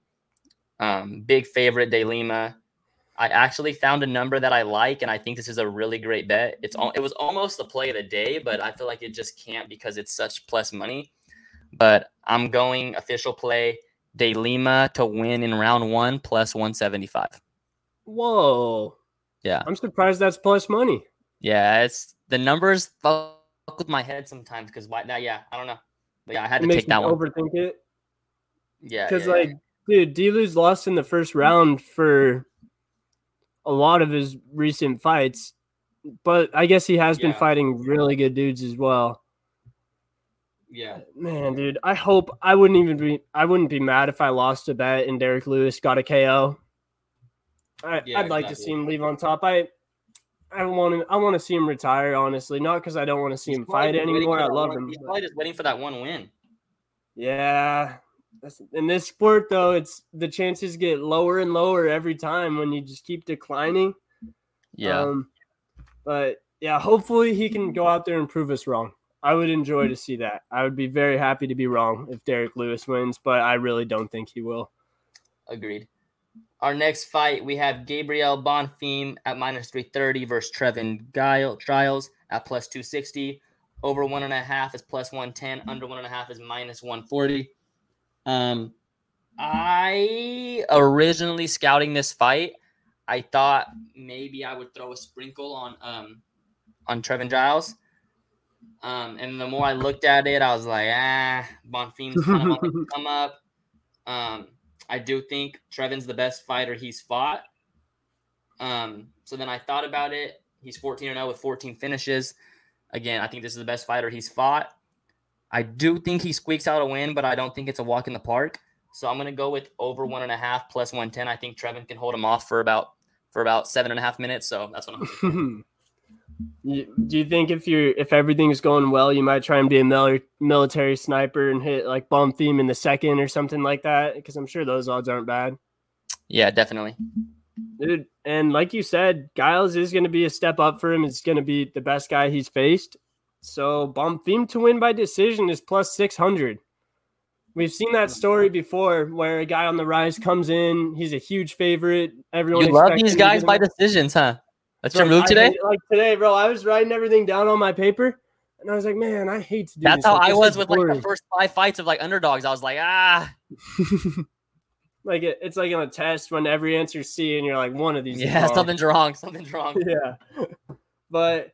Um, 0.78 1.22
big 1.22 1.48
favorite 1.48 1.90
De 1.90 2.04
Lima. 2.04 2.56
I 3.16 3.26
actually 3.26 3.72
found 3.72 4.04
a 4.04 4.06
number 4.06 4.38
that 4.38 4.52
I 4.52 4.62
like, 4.62 5.02
and 5.02 5.10
I 5.10 5.18
think 5.18 5.36
this 5.36 5.48
is 5.48 5.58
a 5.58 5.68
really 5.68 5.98
great 5.98 6.28
bet. 6.28 6.60
It's 6.62 6.76
all, 6.76 6.92
it 6.92 7.00
was 7.00 7.10
almost 7.10 7.58
the 7.58 7.64
play 7.64 7.90
of 7.90 7.96
the 7.96 8.04
day, 8.04 8.38
but 8.38 8.60
I 8.60 8.70
feel 8.70 8.86
like 8.86 9.02
it 9.02 9.12
just 9.12 9.36
can't 9.36 9.68
because 9.68 9.96
it's 9.96 10.12
such 10.12 10.46
plus 10.46 10.72
money. 10.72 11.10
But 11.72 12.06
I'm 12.22 12.50
going 12.50 12.94
official 12.94 13.32
play 13.32 13.80
De 14.14 14.32
Lima 14.32 14.92
to 14.94 15.04
win 15.04 15.42
in 15.42 15.56
round 15.56 15.90
one 15.90 16.20
plus 16.20 16.54
175. 16.54 17.40
Whoa. 18.04 18.96
Yeah. 19.42 19.64
I'm 19.66 19.74
surprised 19.74 20.20
that's 20.20 20.36
plus 20.36 20.68
money. 20.68 21.02
Yeah, 21.42 21.82
it's 21.82 22.14
the 22.28 22.38
numbers 22.38 22.90
fuck 23.02 23.36
with 23.76 23.88
my 23.88 24.02
head 24.02 24.28
sometimes 24.28 24.70
because 24.70 24.88
why? 24.88 25.02
That 25.02 25.22
yeah, 25.22 25.40
I 25.50 25.56
don't 25.58 25.66
know. 25.66 25.78
But 26.26 26.34
yeah, 26.34 26.44
I 26.44 26.46
had 26.46 26.62
It 26.62 26.68
to 26.68 26.72
take 26.74 26.86
that 26.86 27.02
one. 27.02 27.12
overthink 27.12 27.50
it. 27.54 27.76
Yeah, 28.80 29.06
Because 29.06 29.26
yeah, 29.26 29.34
yeah. 29.34 29.40
like, 29.40 29.56
dude, 29.88 30.14
Delu's 30.14 30.56
lost 30.56 30.86
in 30.86 30.94
the 30.94 31.02
first 31.02 31.34
round 31.34 31.82
for 31.82 32.46
a 33.66 33.72
lot 33.72 34.02
of 34.02 34.10
his 34.10 34.36
recent 34.52 35.02
fights, 35.02 35.52
but 36.24 36.50
I 36.54 36.66
guess 36.66 36.86
he 36.86 36.96
has 36.96 37.18
been 37.18 37.34
fighting 37.34 37.80
really 37.82 38.16
good 38.16 38.34
dudes 38.34 38.62
as 38.62 38.76
well. 38.76 39.22
yeah, 40.70 41.00
Man, 41.16 41.54
dude, 41.54 41.78
I 41.82 41.94
hope 41.94 42.36
I 42.40 42.54
wouldn't 42.54 42.78
even 42.78 42.96
be 42.96 43.20
I 43.34 43.44
wouldn't 43.44 43.70
be 43.70 43.80
mad 43.80 44.08
if 44.08 44.20
I 44.20 44.28
lost 44.30 44.68
a 44.68 44.74
bet 44.74 45.06
and 45.08 45.18
Derrick 45.18 45.46
Lewis 45.48 45.80
got 45.80 45.98
a 45.98 46.02
KO. 46.02 46.56
I, 47.84 48.02
Yeah, 48.06 48.20
I'd 48.20 48.30
like 48.30 48.48
to 48.48 48.56
see 48.56 48.70
him 48.72 48.86
leave 48.86 49.02
on 49.02 49.16
top. 49.16 49.40
I 49.42 49.68
I 50.54 50.64
want 50.66 51.00
to 51.00 51.06
I 51.08 51.16
want 51.16 51.34
to 51.34 51.40
see 51.40 51.54
him 51.54 51.68
retire. 51.68 52.14
Honestly, 52.14 52.60
not 52.60 52.76
because 52.76 52.96
I 52.96 53.04
don't 53.04 53.20
want 53.20 53.32
to 53.32 53.38
see 53.38 53.52
He's 53.52 53.58
him 53.58 53.66
fight 53.66 53.94
anymore. 53.96 54.38
I 54.40 54.46
love 54.46 54.68
one- 54.68 54.78
him. 54.78 54.88
He's 54.88 54.98
but- 54.98 55.04
probably 55.04 55.22
just 55.22 55.36
waiting 55.36 55.54
for 55.54 55.62
that 55.62 55.78
one 55.78 56.00
win. 56.00 56.30
Yeah, 57.14 57.96
in 58.72 58.86
this 58.86 59.06
sport 59.06 59.48
though, 59.50 59.72
it's 59.72 60.02
the 60.14 60.28
chances 60.28 60.76
get 60.76 61.00
lower 61.00 61.40
and 61.40 61.52
lower 61.52 61.88
every 61.88 62.14
time 62.14 62.56
when 62.56 62.72
you 62.72 62.80
just 62.80 63.04
keep 63.04 63.24
declining. 63.24 63.94
Yeah. 64.74 65.00
Um, 65.00 65.28
but 66.04 66.42
yeah, 66.60 66.78
hopefully 66.80 67.34
he 67.34 67.48
can 67.50 67.72
go 67.72 67.86
out 67.86 68.04
there 68.04 68.18
and 68.18 68.28
prove 68.28 68.50
us 68.50 68.66
wrong. 68.66 68.92
I 69.22 69.34
would 69.34 69.50
enjoy 69.50 69.86
to 69.88 69.94
see 69.96 70.16
that. 70.16 70.42
I 70.50 70.62
would 70.64 70.74
be 70.74 70.86
very 70.86 71.16
happy 71.18 71.46
to 71.46 71.54
be 71.54 71.66
wrong 71.66 72.08
if 72.10 72.24
Derrick 72.24 72.56
Lewis 72.56 72.88
wins, 72.88 73.18
but 73.22 73.40
I 73.40 73.54
really 73.54 73.84
don't 73.84 74.10
think 74.10 74.30
he 74.30 74.40
will. 74.42 74.70
Agreed. 75.48 75.86
Our 76.62 76.74
next 76.74 77.06
fight, 77.06 77.44
we 77.44 77.56
have 77.56 77.86
Gabriel 77.86 78.40
Bonfim 78.40 79.16
at 79.26 79.36
minus 79.36 79.70
330 79.70 80.24
versus 80.24 80.52
Trevin 80.56 81.12
Guile 81.12 81.56
Trials 81.56 82.10
at 82.30 82.46
plus 82.46 82.68
260. 82.68 83.42
Over 83.82 84.04
one 84.04 84.22
and 84.22 84.32
a 84.32 84.40
half 84.40 84.74
is 84.74 84.80
plus 84.80 85.10
110. 85.10 85.68
Under 85.68 85.88
one 85.88 85.98
and 85.98 86.06
a 86.06 86.10
half 86.10 86.30
is 86.30 86.38
minus 86.38 86.80
140. 86.80 87.50
Um, 88.26 88.74
I 89.36 90.64
originally 90.70 91.48
scouting 91.48 91.94
this 91.94 92.12
fight, 92.12 92.52
I 93.08 93.22
thought 93.22 93.66
maybe 93.96 94.44
I 94.44 94.56
would 94.56 94.74
throw 94.74 94.92
a 94.92 94.96
sprinkle 94.96 95.54
on 95.54 95.76
um 95.82 96.22
on 96.86 97.02
Trevin 97.02 97.30
Giles. 97.30 97.74
Um, 98.82 99.16
and 99.18 99.40
the 99.40 99.46
more 99.46 99.64
I 99.64 99.72
looked 99.72 100.04
at 100.04 100.26
it, 100.26 100.42
I 100.42 100.54
was 100.54 100.66
like, 100.66 100.88
ah, 100.92 101.48
Bonfim's 101.68 102.24
kind 102.24 102.52
of 102.52 102.58
on 102.62 102.72
the 102.72 102.86
come 102.92 103.06
up. 103.06 103.34
Um, 104.06 104.48
I 104.92 104.98
do 104.98 105.22
think 105.22 105.58
Trevin's 105.72 106.04
the 106.04 106.12
best 106.12 106.44
fighter 106.44 106.74
he's 106.74 107.00
fought. 107.00 107.44
Um, 108.60 109.06
so 109.24 109.36
then 109.38 109.48
I 109.48 109.58
thought 109.58 109.86
about 109.86 110.12
it. 110.12 110.42
He's 110.60 110.76
14 110.76 111.14
0 111.14 111.28
with 111.28 111.38
14 111.38 111.76
finishes. 111.76 112.34
Again, 112.90 113.22
I 113.22 113.26
think 113.26 113.42
this 113.42 113.52
is 113.52 113.58
the 113.58 113.64
best 113.64 113.86
fighter 113.86 114.10
he's 114.10 114.28
fought. 114.28 114.68
I 115.50 115.62
do 115.62 115.98
think 115.98 116.20
he 116.20 116.34
squeaks 116.34 116.68
out 116.68 116.82
a 116.82 116.86
win, 116.86 117.14
but 117.14 117.24
I 117.24 117.34
don't 117.34 117.54
think 117.54 117.70
it's 117.70 117.78
a 117.78 117.82
walk 117.82 118.06
in 118.06 118.12
the 118.12 118.20
park. 118.20 118.58
So 118.92 119.08
I'm 119.08 119.16
gonna 119.16 119.32
go 119.32 119.48
with 119.48 119.70
over 119.78 120.04
one 120.04 120.22
and 120.22 120.30
a 120.30 120.36
half 120.36 120.68
plus 120.68 120.92
110. 120.92 121.26
I 121.26 121.36
think 121.36 121.56
Trevin 121.56 121.88
can 121.88 121.96
hold 121.96 122.14
him 122.14 122.26
off 122.26 122.46
for 122.46 122.60
about 122.60 122.92
for 123.30 123.40
about 123.40 123.66
seven 123.66 123.92
and 123.92 123.98
a 123.98 124.02
half 124.02 124.18
minutes. 124.18 124.46
So 124.46 124.68
that's 124.74 124.86
what 124.86 125.00
I'm. 125.22 125.64
do 126.64 127.18
you 127.18 127.24
think 127.24 127.50
if 127.50 127.66
you 127.66 127.94
if 127.96 128.12
everything's 128.12 128.60
going 128.60 128.90
well, 128.90 129.12
you 129.12 129.22
might 129.22 129.42
try 129.42 129.58
and 129.58 129.68
be 129.68 129.80
a 129.80 129.84
mil- 129.84 130.20
military 130.40 130.96
sniper 130.96 131.50
and 131.50 131.62
hit 131.62 131.86
like 131.86 132.08
Bonfim 132.08 132.60
in 132.60 132.66
the 132.66 132.74
second 132.74 133.20
or 133.20 133.28
something 133.28 133.62
like 133.62 133.82
that? 133.82 134.14
Because 134.14 134.36
I'm 134.36 134.46
sure 134.46 134.64
those 134.64 134.88
odds 134.88 135.08
aren't 135.08 135.26
bad. 135.26 135.56
Yeah, 136.28 136.50
definitely. 136.50 136.96
Dude, 137.80 138.06
and 138.24 138.52
like 138.52 138.72
you 138.72 138.82
said, 138.82 139.28
Giles 139.36 139.76
is 139.76 139.92
going 139.92 140.04
to 140.04 140.10
be 140.10 140.24
a 140.24 140.30
step 140.30 140.58
up 140.58 140.80
for 140.80 140.92
him. 140.92 141.04
It's 141.04 141.20
going 141.20 141.36
to 141.36 141.42
be 141.42 141.70
the 141.74 141.80
best 141.80 142.08
guy 142.08 142.30
he's 142.30 142.48
faced. 142.48 142.96
So 143.42 143.92
Bonfim 143.94 144.48
to 144.50 144.60
win 144.60 144.78
by 144.78 144.92
decision 144.92 145.50
is 145.50 145.60
plus 145.60 145.94
600. 145.96 146.58
We've 147.54 147.72
seen 147.72 147.92
that 147.92 148.10
story 148.10 148.48
before 148.48 149.06
where 149.06 149.40
a 149.40 149.44
guy 149.44 149.66
on 149.66 149.76
the 149.76 149.84
rise 149.84 150.18
comes 150.18 150.48
in. 150.48 150.94
He's 150.96 151.12
a 151.12 151.18
huge 151.18 151.56
favorite. 151.56 152.12
Everyone 152.32 152.66
you 152.66 152.72
love 152.72 152.92
these 152.96 153.14
guys 153.14 153.44
by 153.44 153.58
decisions, 153.58 154.14
huh? 154.14 154.36
That's 154.82 154.94
your 154.94 155.06
move 155.06 155.24
today? 155.26 155.54
like 155.62 155.78
today, 155.90 156.16
bro. 156.16 156.34
I 156.34 156.48
was 156.48 156.64
writing 156.64 156.92
everything 156.92 157.24
down 157.24 157.48
on 157.48 157.58
my 157.58 157.72
paper. 157.72 158.18
And 158.60 158.70
I 158.70 158.74
was 158.74 158.84
like, 158.84 158.96
man, 158.96 159.28
I 159.28 159.40
hate 159.40 159.68
to 159.68 159.74
do 159.74 159.82
that. 159.82 159.90
That's 159.90 160.04
this. 160.04 160.06
how 160.06 160.14
like, 160.14 160.30
I 160.30 160.34
was 160.34 160.56
with 160.56 160.68
boring. 160.68 160.88
like 160.88 160.96
the 160.96 161.02
first 161.02 161.22
five 161.36 161.52
fights 161.52 161.78
of 161.78 161.86
like 161.86 162.02
underdogs. 162.02 162.44
I 162.44 162.50
was 162.50 162.62
like, 162.62 162.78
ah. 162.80 163.32
like 165.04 165.24
it, 165.24 165.38
it's 165.42 165.56
like 165.56 165.72
in 165.72 165.80
a 165.80 165.86
test 165.86 166.30
when 166.30 166.46
every 166.46 166.76
answer 166.76 167.02
C 167.02 167.38
and 167.38 167.46
you're 167.46 167.56
like 167.56 167.72
one 167.72 167.96
of 167.96 168.04
these. 168.04 168.20
Yeah, 168.20 168.46
something's 168.48 168.82
wrong. 168.82 169.14
Something's 169.14 169.52
wrong. 169.52 169.80
yeah. 169.84 170.46
But 171.10 171.50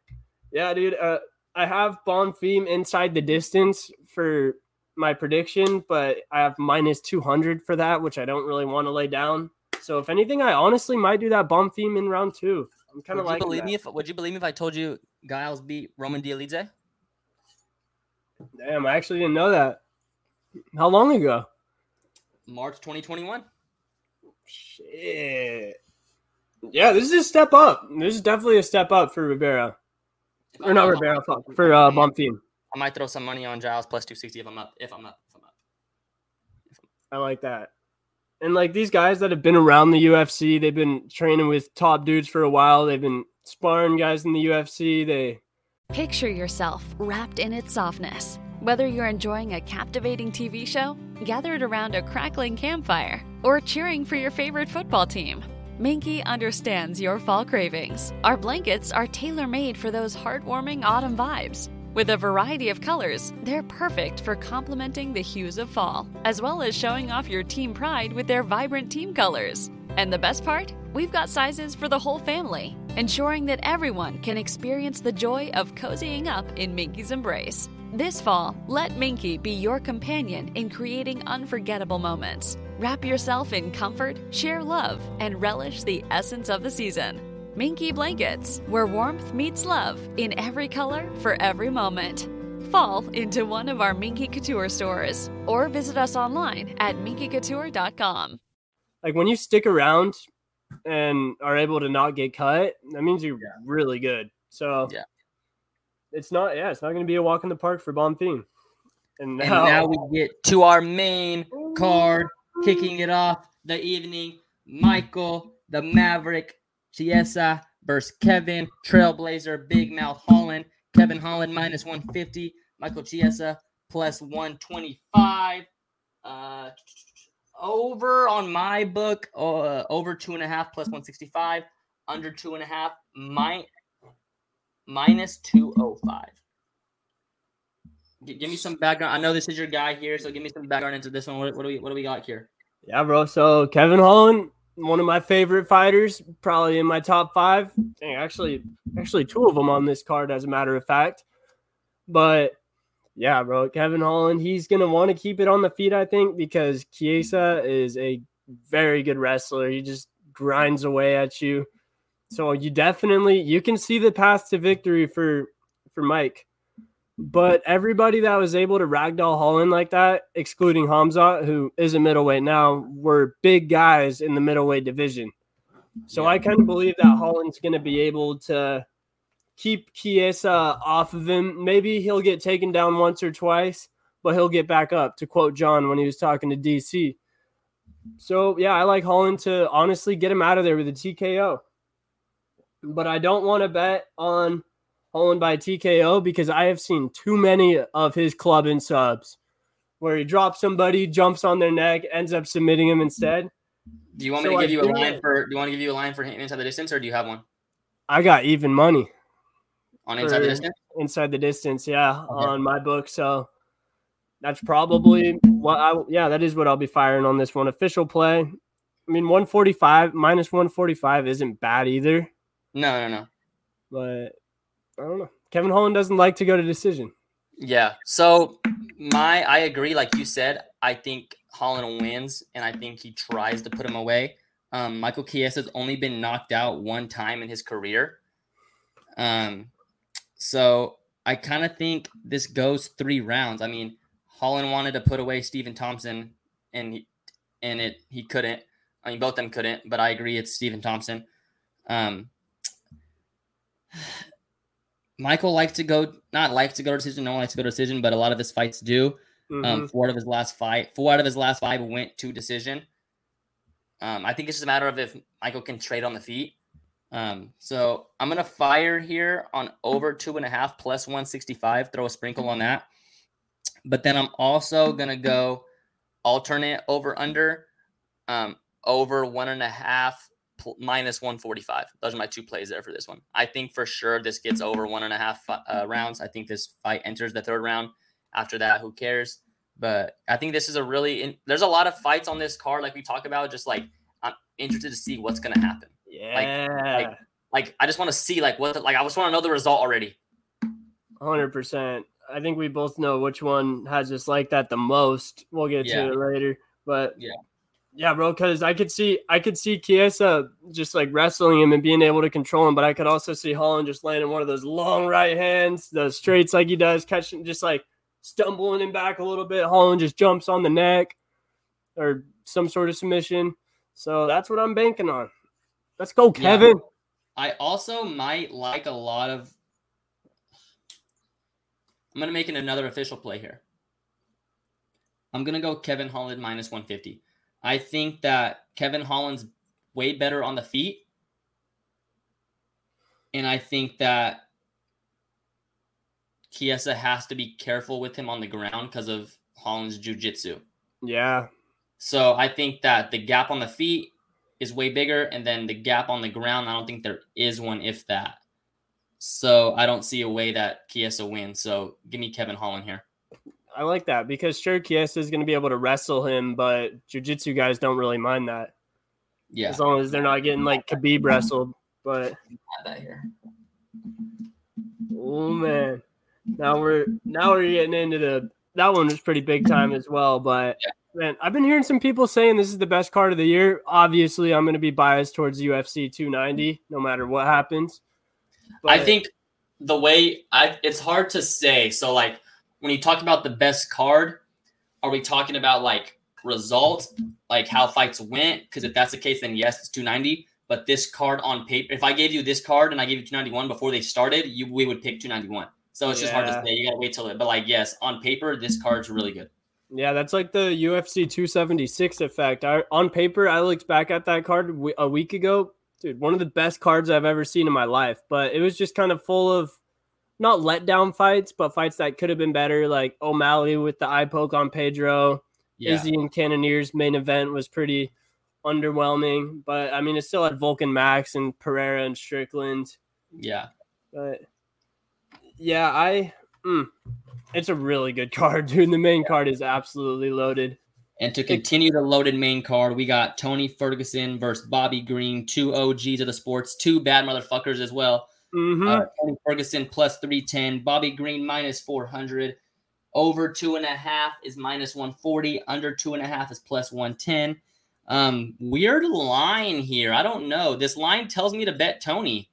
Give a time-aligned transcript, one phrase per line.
[0.53, 1.19] yeah, dude, uh,
[1.55, 4.55] I have Bonfim inside the distance for
[4.97, 8.91] my prediction, but I have minus 200 for that, which I don't really want to
[8.91, 9.51] lay down.
[9.81, 12.69] So if anything, I honestly might do that Bonfim in round two.
[12.95, 13.41] I'm kind of like.
[13.41, 13.67] Believe that.
[13.67, 14.99] me if would you believe me if I told you
[15.29, 16.71] Giles beat Roman Dolidze?
[18.57, 19.83] Damn, I actually didn't know that.
[20.77, 21.45] How long ago?
[22.47, 23.45] March 2021.
[24.47, 25.77] Shit.
[26.63, 27.89] Yeah, this is a step up.
[27.99, 29.77] This is definitely a step up for Rivera.
[30.61, 31.23] Or not Rivera,
[31.55, 32.41] for uh, Bonfim.
[32.75, 34.73] I might throw some money on Giles plus 260 if I'm up.
[34.79, 35.19] If I'm up.
[35.29, 35.55] If I'm up.
[37.13, 37.71] I like that.
[38.41, 42.05] And like these guys that have been around the UFC, they've been training with top
[42.05, 42.87] dudes for a while.
[42.87, 45.07] They've been sparring guys in the UFC.
[45.07, 45.41] They
[45.91, 48.39] picture yourself wrapped in its softness.
[48.61, 54.17] Whether you're enjoying a captivating TV show, gathered around a crackling campfire, or cheering for
[54.17, 55.43] your favorite football team,
[55.79, 58.13] Minky understands your fall cravings.
[58.25, 61.69] Our blankets are tailor made for those heartwarming autumn vibes.
[61.95, 66.63] With a variety of colors, they're perfect for complementing the hues of fall, as well
[66.63, 69.71] as showing off your team pride with their vibrant team colors.
[69.97, 70.73] And the best part?
[70.93, 75.75] We've got sizes for the whole family, ensuring that everyone can experience the joy of
[75.75, 77.69] cozying up in Minky's embrace.
[77.93, 82.59] This fall, let Minky be your companion in creating unforgettable moments.
[82.79, 87.19] Wrap yourself in comfort, share love, and relish the essence of the season.
[87.59, 92.29] Minky Blankets, where warmth meets love in every color for every moment.
[92.71, 98.39] Fall into one of our Minky Couture stores or visit us online at minkycouture.com.
[99.03, 100.15] Like when you stick around
[100.87, 103.49] and are able to not get cut, that means you're yeah.
[103.65, 104.31] really good.
[104.51, 105.03] So yeah,
[106.13, 108.45] it's not yeah, it's not going to be a walk in the park for Bonfim.
[109.19, 111.45] And now, and now we get to our main
[111.77, 112.29] card,
[112.63, 114.39] kicking it off the evening.
[114.65, 116.55] Michael the Maverick
[116.93, 120.65] Chiesa versus Kevin Trailblazer Big Mouth Holland.
[120.97, 122.55] Kevin Holland minus 150.
[122.81, 123.59] Michael Chiesa
[123.91, 125.65] plus 125.
[126.25, 126.71] Uh,
[127.61, 131.65] over on my book, uh, over two and a half plus 165.
[132.07, 133.67] Under two and a half, mi-
[134.87, 136.25] minus 205.
[138.25, 139.15] G- give me some background.
[139.15, 141.39] I know this is your guy here, so give me some background into this one.
[141.39, 142.49] What, what do we what do we got here?
[142.83, 143.27] Yeah, bro.
[143.27, 147.73] So Kevin Holland one of my favorite fighters, probably in my top five.
[148.01, 148.63] Dang, actually,
[148.99, 151.25] actually two of them on this card, as a matter of fact.
[152.07, 152.53] But
[153.17, 156.37] yeah, bro, Kevin Holland, he's gonna want to keep it on the feet, I think,
[156.37, 158.23] because Chiesa is a
[158.71, 159.69] very good wrestler.
[159.69, 161.67] He just grinds away at you.
[162.31, 165.47] So you definitely you can see the path to victory for
[165.95, 166.47] for Mike.
[167.21, 172.01] But everybody that was able to ragdoll Holland like that, excluding Hamza, who is a
[172.01, 175.33] middleweight now, were big guys in the middleweight division.
[176.07, 176.29] So yeah.
[176.29, 178.87] I kind of believe that Holland's going to be able to
[179.57, 181.65] keep Chiesa off of him.
[181.65, 183.89] Maybe he'll get taken down once or twice,
[184.23, 185.17] but he'll get back up.
[185.17, 187.17] To quote John when he was talking to DC.
[188.19, 191.59] So yeah, I like Holland to honestly get him out of there with a TKO.
[192.85, 194.63] But I don't want to bet on
[195.19, 199.37] Holland by TKO because I have seen too many of his club and subs
[199.99, 203.51] where he drops somebody, jumps on their neck, ends up submitting him instead.
[204.17, 205.47] Do you want me so to give I you a line for?
[205.47, 207.07] Do you want to give you a line for him inside the distance, or do
[207.07, 207.41] you have one?
[208.09, 209.09] I got even money
[210.07, 210.77] on inside the distance.
[210.97, 212.47] Inside the distance, yeah, okay.
[212.47, 213.09] on my book.
[213.09, 213.49] So
[214.41, 215.95] that's probably what I.
[216.09, 217.69] Yeah, that is what I'll be firing on this one.
[217.69, 218.41] Official play.
[218.41, 222.29] I mean, 145 minus 145 isn't bad either.
[222.75, 223.27] No, no, no.
[223.91, 224.33] But
[224.99, 225.31] I don't know.
[225.51, 227.13] Kevin Holland doesn't like to go to decision.
[227.57, 227.95] Yeah.
[228.05, 228.61] So
[228.99, 229.95] my I agree.
[229.95, 233.97] Like you said, I think Holland wins, and I think he tries to put him
[233.97, 234.37] away.
[234.73, 238.19] Um, Michael Chiesa has only been knocked out one time in his career.
[239.17, 239.71] Um,
[240.37, 243.63] so I kind of think this goes three rounds.
[243.63, 246.33] I mean, Holland wanted to put away Stephen Thompson,
[246.73, 247.07] and he,
[247.63, 248.63] and it he couldn't.
[249.05, 251.25] I mean, both them couldn't, but I agree it's Stephen Thompson.
[251.89, 252.29] Um,
[255.19, 257.63] Michael likes to go, not likes to go to decision, no one likes to go
[257.65, 259.17] to decision, but a lot of his fights do.
[259.51, 259.65] Um, mm-hmm.
[259.65, 262.33] Um, four out of his last five, four out of his last five went to
[262.33, 262.83] decision.
[264.01, 266.55] Um, I think it's just a matter of if Michael can trade on the feet.
[267.11, 271.91] Um, so I'm gonna fire here on over two and a half plus 165.
[271.91, 272.85] Throw a sprinkle on that.
[273.85, 275.65] But then I'm also gonna go
[276.23, 277.67] alternate over under,
[278.29, 280.29] um, over one and a half
[280.79, 281.87] minus 145.
[282.01, 283.21] Those are my two plays there for this one.
[283.35, 286.21] I think for sure this gets over one and a half uh, rounds.
[286.21, 287.91] I think this fight enters the third round.
[288.35, 289.41] After that, who cares?
[289.79, 292.57] But I think this is a really in, there's a lot of fights on this
[292.57, 293.51] card, like we talk about.
[293.51, 293.85] Just like
[294.23, 295.89] I'm interested to see what's gonna happen.
[296.07, 296.67] Yeah.
[296.69, 297.19] Like, like,
[297.53, 299.41] like I just want to see like what the, like I just want to know
[299.41, 300.17] the result already.
[301.21, 302.07] Hundred percent.
[302.31, 305.47] I think we both know which one has us like that the most.
[305.51, 306.07] We'll get yeah.
[306.07, 307.31] to it later, but yeah,
[307.99, 308.33] yeah, bro.
[308.33, 312.23] Because I could see, I could see Chiesa just like wrestling him and being able
[312.23, 315.07] to control him, but I could also see Holland just landing one of those long
[315.07, 317.85] right hands, the straights like he does, catching just like
[318.23, 319.65] stumbling him back a little bit.
[319.65, 321.17] Holland just jumps on the neck
[321.97, 323.53] or some sort of submission.
[323.95, 325.29] So that's what I'm banking on.
[325.99, 326.77] Let's go, Kevin.
[326.77, 326.83] Yeah.
[327.37, 329.53] I also might like a lot of.
[332.15, 333.63] I'm going to make another official play here.
[335.35, 337.23] I'm going to go Kevin Holland minus 150.
[337.63, 339.47] I think that Kevin Holland's
[339.95, 341.07] way better on the feet.
[343.35, 344.43] And I think that
[346.51, 350.61] Chiesa has to be careful with him on the ground because of Holland's jujitsu.
[351.03, 351.49] Yeah.
[351.99, 354.13] So I think that the gap on the feet
[354.61, 357.61] is way bigger, and then the gap on the ground, I don't think there is
[357.61, 358.37] one, if that.
[359.19, 361.61] So I don't see a way that Chiesa wins.
[361.61, 363.05] So give me Kevin Holland here.
[363.79, 367.07] I like that because sure Chiesa is going to be able to wrestle him, but
[367.07, 368.75] jiu-jitsu guys don't really mind that.
[369.53, 369.69] Yeah.
[369.69, 371.73] As long as they're not getting like Khabib wrestled.
[372.05, 372.35] But
[372.85, 373.23] that here.
[375.17, 376.03] Oh man.
[376.45, 380.41] Now we're now we're getting into the that one was pretty big time as well.
[380.41, 380.91] But yeah.
[381.15, 383.83] man, I've been hearing some people saying this is the best card of the year.
[383.87, 388.01] Obviously, I'm gonna be biased towards UFC 290, no matter what happens.
[388.83, 389.29] But, I think
[389.79, 391.91] the way I it's hard to say.
[391.91, 392.41] So like
[392.81, 394.39] when you talk about the best card,
[395.03, 397.15] are we talking about like results,
[397.51, 398.65] like how fights went?
[398.65, 400.47] Because if that's the case, then yes, it's 290.
[400.69, 403.25] But this card on paper, if I gave you this card and I gave you
[403.25, 405.69] 291 before they started, you we would pick 291.
[405.93, 406.25] So it's yeah.
[406.25, 406.75] just hard to say.
[406.75, 407.39] You gotta wait till it.
[407.39, 409.49] But like, yes, on paper, this card's really good.
[409.91, 412.65] Yeah, that's like the UFC 276 effect.
[412.65, 415.73] I, on paper, I looked back at that card a week ago.
[416.01, 418.21] Dude, one of the best cards I've ever seen in my life.
[418.29, 419.71] But it was just kind of full of
[420.39, 424.25] not letdown fights, but fights that could have been better, like O'Malley with the eye
[424.25, 425.43] poke on Pedro.
[425.79, 425.95] Yeah.
[425.95, 428.13] Izzy and Cannonier's main event was pretty
[428.65, 432.97] underwhelming, but I mean, it still had Volk and Max and Pereira and Strickland.
[433.33, 433.67] Yeah.
[434.13, 434.41] But
[435.57, 436.33] yeah, I,
[436.67, 436.87] mm,
[437.55, 438.91] it's a really good card, dude.
[438.91, 440.79] The main card is absolutely loaded.
[441.21, 445.75] And to continue the loaded main card, we got Tony Ferguson versus Bobby Green, two
[445.75, 448.29] OGs of the sports, two bad motherfuckers as well.
[448.55, 448.89] Mm-hmm.
[448.89, 450.83] Uh, Tony Ferguson plus 310.
[450.85, 452.57] Bobby Green minus 400.
[453.15, 455.63] Over two and a half is minus 140.
[455.67, 457.61] Under two and a half is plus 110.
[458.09, 460.13] Um, weird line here.
[460.13, 460.75] I don't know.
[460.75, 462.49] This line tells me to bet Tony.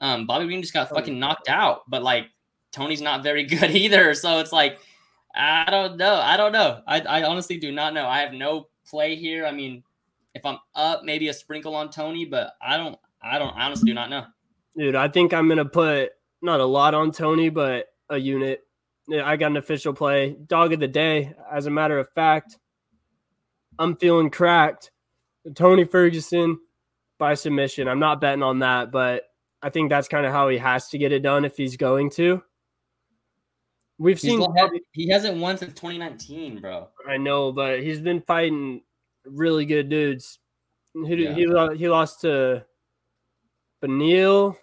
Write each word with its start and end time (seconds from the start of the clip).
Um, 0.00 0.26
Bobby 0.26 0.46
Green 0.46 0.62
just 0.62 0.74
got 0.74 0.88
fucking 0.88 1.18
knocked 1.18 1.48
out, 1.48 1.82
but 1.88 2.02
like 2.02 2.26
Tony's 2.72 3.02
not 3.02 3.22
very 3.22 3.44
good 3.44 3.70
either. 3.70 4.14
So 4.14 4.38
it's 4.40 4.52
like, 4.52 4.78
I 5.34 5.70
don't 5.70 5.96
know. 5.96 6.14
I 6.14 6.36
don't 6.36 6.52
know. 6.52 6.80
I, 6.86 7.00
I 7.00 7.22
honestly 7.24 7.58
do 7.58 7.72
not 7.72 7.92
know. 7.92 8.06
I 8.06 8.20
have 8.20 8.32
no 8.32 8.68
play 8.86 9.16
here. 9.16 9.46
I 9.46 9.52
mean, 9.52 9.82
if 10.34 10.44
I'm 10.44 10.58
up, 10.74 11.04
maybe 11.04 11.28
a 11.28 11.34
sprinkle 11.34 11.74
on 11.74 11.90
Tony, 11.90 12.24
but 12.24 12.54
I 12.62 12.76
don't, 12.76 12.98
I 13.22 13.38
don't 13.38 13.56
I 13.56 13.66
honestly 13.66 13.90
do 13.90 13.94
not 13.94 14.10
know. 14.10 14.24
Dude, 14.76 14.94
I 14.96 15.08
think 15.08 15.32
I'm 15.32 15.48
gonna 15.48 15.64
put 15.64 16.10
not 16.42 16.60
a 16.60 16.64
lot 16.64 16.94
on 16.94 17.12
Tony, 17.12 17.48
but 17.48 17.86
a 18.10 18.18
unit. 18.18 18.60
I 19.12 19.36
got 19.36 19.50
an 19.50 19.56
official 19.56 19.92
play. 19.92 20.36
Dog 20.46 20.72
of 20.72 20.80
the 20.80 20.88
day. 20.88 21.34
As 21.52 21.66
a 21.66 21.70
matter 21.70 21.98
of 21.98 22.08
fact, 22.14 22.58
I'm 23.78 23.96
feeling 23.96 24.30
cracked. 24.30 24.90
Tony 25.54 25.84
Ferguson 25.84 26.58
by 27.18 27.34
submission. 27.34 27.86
I'm 27.86 27.98
not 27.98 28.20
betting 28.20 28.42
on 28.42 28.60
that, 28.60 28.90
but 28.90 29.24
I 29.62 29.70
think 29.70 29.90
that's 29.90 30.08
kind 30.08 30.24
of 30.26 30.32
how 30.32 30.48
he 30.48 30.58
has 30.58 30.88
to 30.88 30.98
get 30.98 31.12
it 31.12 31.20
done 31.20 31.44
if 31.44 31.56
he's 31.56 31.76
going 31.76 32.10
to. 32.12 32.42
We've 33.98 34.18
He's 34.18 34.30
seen 34.32 34.40
lo- 34.40 34.52
he 34.92 35.08
hasn't 35.08 35.38
won 35.38 35.56
since 35.56 35.72
2019, 35.74 36.60
bro. 36.60 36.88
I 37.08 37.16
know, 37.16 37.52
but 37.52 37.80
he's 37.82 38.00
been 38.00 38.22
fighting 38.22 38.82
really 39.24 39.66
good 39.66 39.88
dudes. 39.88 40.38
He 40.94 41.14
Yeah. 41.24 41.34
he, 41.34 41.76
he 41.78 41.88
lost 41.88 42.22
to 42.22 42.64
Beneil, 43.82 44.56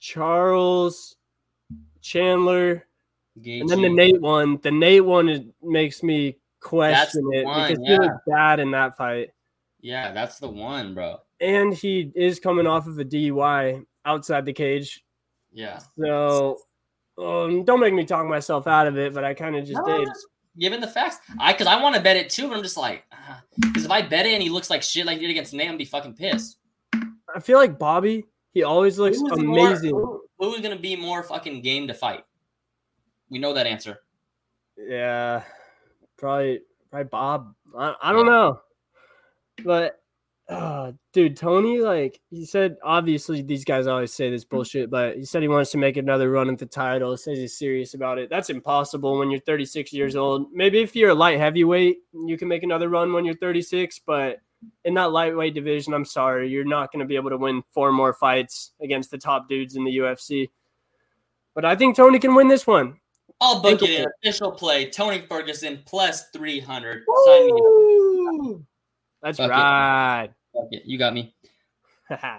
Charles, 0.00 1.16
Chandler, 2.00 2.86
and 3.36 3.68
then 3.68 3.82
the 3.82 3.88
Nate 3.88 4.20
one. 4.20 4.58
The 4.62 4.70
Nate 4.70 5.04
one 5.04 5.28
is, 5.28 5.40
makes 5.62 6.02
me 6.02 6.36
question 6.60 7.22
it 7.32 7.44
one, 7.44 7.70
because 7.70 7.86
he 7.86 7.92
yeah. 7.92 7.98
was 7.98 8.20
bad 8.26 8.60
in 8.60 8.70
that 8.72 8.96
fight, 8.96 9.30
Yeah, 9.80 10.12
that's 10.12 10.38
the 10.38 10.48
one, 10.48 10.94
bro. 10.94 11.18
and 11.40 11.72
he 11.72 12.10
is 12.14 12.40
coming 12.40 12.66
off 12.66 12.86
of 12.86 12.98
a 12.98 13.04
DUI 13.04 13.84
outside 14.04 14.44
the 14.44 14.52
cage. 14.52 15.04
Yeah. 15.52 15.80
So 15.98 16.58
um, 17.18 17.64
don't 17.64 17.80
make 17.80 17.94
me 17.94 18.04
talk 18.04 18.26
myself 18.26 18.66
out 18.66 18.86
of 18.86 18.96
it, 18.98 19.12
but 19.14 19.24
I 19.24 19.34
kind 19.34 19.56
of 19.56 19.64
just 19.64 19.80
No, 19.86 19.98
did. 19.98 20.08
Given 20.58 20.80
the 20.80 20.88
facts, 20.88 21.18
I 21.38 21.52
because 21.52 21.66
I 21.66 21.80
want 21.80 21.94
to 21.94 22.00
bet 22.00 22.16
it 22.16 22.28
too, 22.28 22.48
but 22.48 22.56
I'm 22.56 22.62
just 22.62 22.76
like, 22.76 23.04
because 23.60 23.84
if 23.84 23.90
I 23.90 24.02
bet 24.02 24.26
it 24.26 24.32
and 24.34 24.42
he 24.42 24.50
looks 24.50 24.68
like 24.68 24.82
shit 24.82 25.06
like 25.06 25.18
he 25.18 25.26
did 25.26 25.30
against 25.30 25.52
Nate, 25.54 25.62
I'm 25.62 25.68
gonna 25.68 25.78
be 25.78 25.84
fucking 25.84 26.14
pissed. 26.14 26.58
I 27.34 27.40
feel 27.40 27.58
like 27.58 27.78
Bobby. 27.78 28.24
He 28.52 28.62
always 28.62 28.98
looks 28.98 29.18
Who's 29.20 29.38
more- 29.42 29.68
amazing. 29.68 29.90
who- 29.90 30.22
who 30.38 30.54
is 30.54 30.60
gonna 30.60 30.76
be 30.78 30.96
more 30.96 31.22
fucking 31.22 31.60
game 31.62 31.86
to 31.88 31.94
fight? 31.94 32.24
We 33.30 33.38
know 33.38 33.52
that 33.54 33.66
answer. 33.66 34.02
Yeah, 34.76 35.44
probably, 36.16 36.60
probably 36.90 37.08
Bob. 37.08 37.54
I, 37.76 37.94
I 38.02 38.12
don't 38.12 38.26
Yeah. 38.26 38.32
know, 38.32 38.60
but 39.64 39.96
uh, 40.48 40.90
dude, 41.12 41.36
Tony, 41.36 41.78
like 41.80 42.20
he 42.30 42.44
said, 42.44 42.76
obviously 42.82 43.40
these 43.40 43.64
guys 43.64 43.86
always 43.86 44.12
say 44.12 44.30
this 44.30 44.44
bullshit, 44.44 44.90
but 44.90 45.16
he 45.16 45.24
said 45.24 45.42
he 45.42 45.48
wants 45.48 45.70
to 45.70 45.78
make 45.78 45.96
another 45.96 46.28
run 46.28 46.48
at 46.50 46.58
the 46.58 46.66
title. 46.66 47.16
Says 47.16 47.38
he's 47.38 47.56
serious 47.56 47.94
about 47.94 48.18
it. 48.18 48.28
That's 48.30 48.50
impossible 48.50 49.16
when 49.16 49.30
you're 49.30 49.38
36 49.40 49.92
years 49.92 50.16
old. 50.16 50.50
Maybe 50.52 50.80
if 50.80 50.96
you're 50.96 51.10
a 51.10 51.14
light 51.14 51.38
heavyweight, 51.38 51.98
you 52.26 52.36
can 52.36 52.48
make 52.48 52.64
another 52.64 52.88
run 52.88 53.12
when 53.12 53.24
you're 53.24 53.36
36, 53.36 54.00
but 54.04 54.38
in 54.84 54.94
that 54.94 55.12
lightweight 55.12 55.54
division, 55.54 55.94
I'm 55.94 56.04
sorry, 56.04 56.48
you're 56.48 56.64
not 56.64 56.92
going 56.92 57.00
to 57.00 57.06
be 57.06 57.16
able 57.16 57.30
to 57.30 57.36
win 57.36 57.62
four 57.72 57.92
more 57.92 58.12
fights 58.12 58.72
against 58.80 59.10
the 59.10 59.18
top 59.18 59.48
dudes 59.48 59.76
in 59.76 59.84
the 59.84 59.96
UFC. 59.98 60.48
But 61.54 61.64
I 61.64 61.76
think 61.76 61.96
Tony 61.96 62.18
can 62.18 62.34
win 62.34 62.48
this 62.48 62.66
one. 62.66 62.98
I'll 63.40 63.60
book 63.60 63.82
it 63.82 63.90
in. 63.90 64.06
Official 64.22 64.52
play. 64.52 64.90
Tony 64.90 65.24
Ferguson 65.28 65.80
plus 65.86 66.28
300. 66.30 67.04
Sign 67.24 67.46
me 67.46 67.60
up. 68.54 68.60
That's 69.22 69.38
right. 69.38 70.30
You 70.70 70.98
got 70.98 71.14
me. 71.14 71.34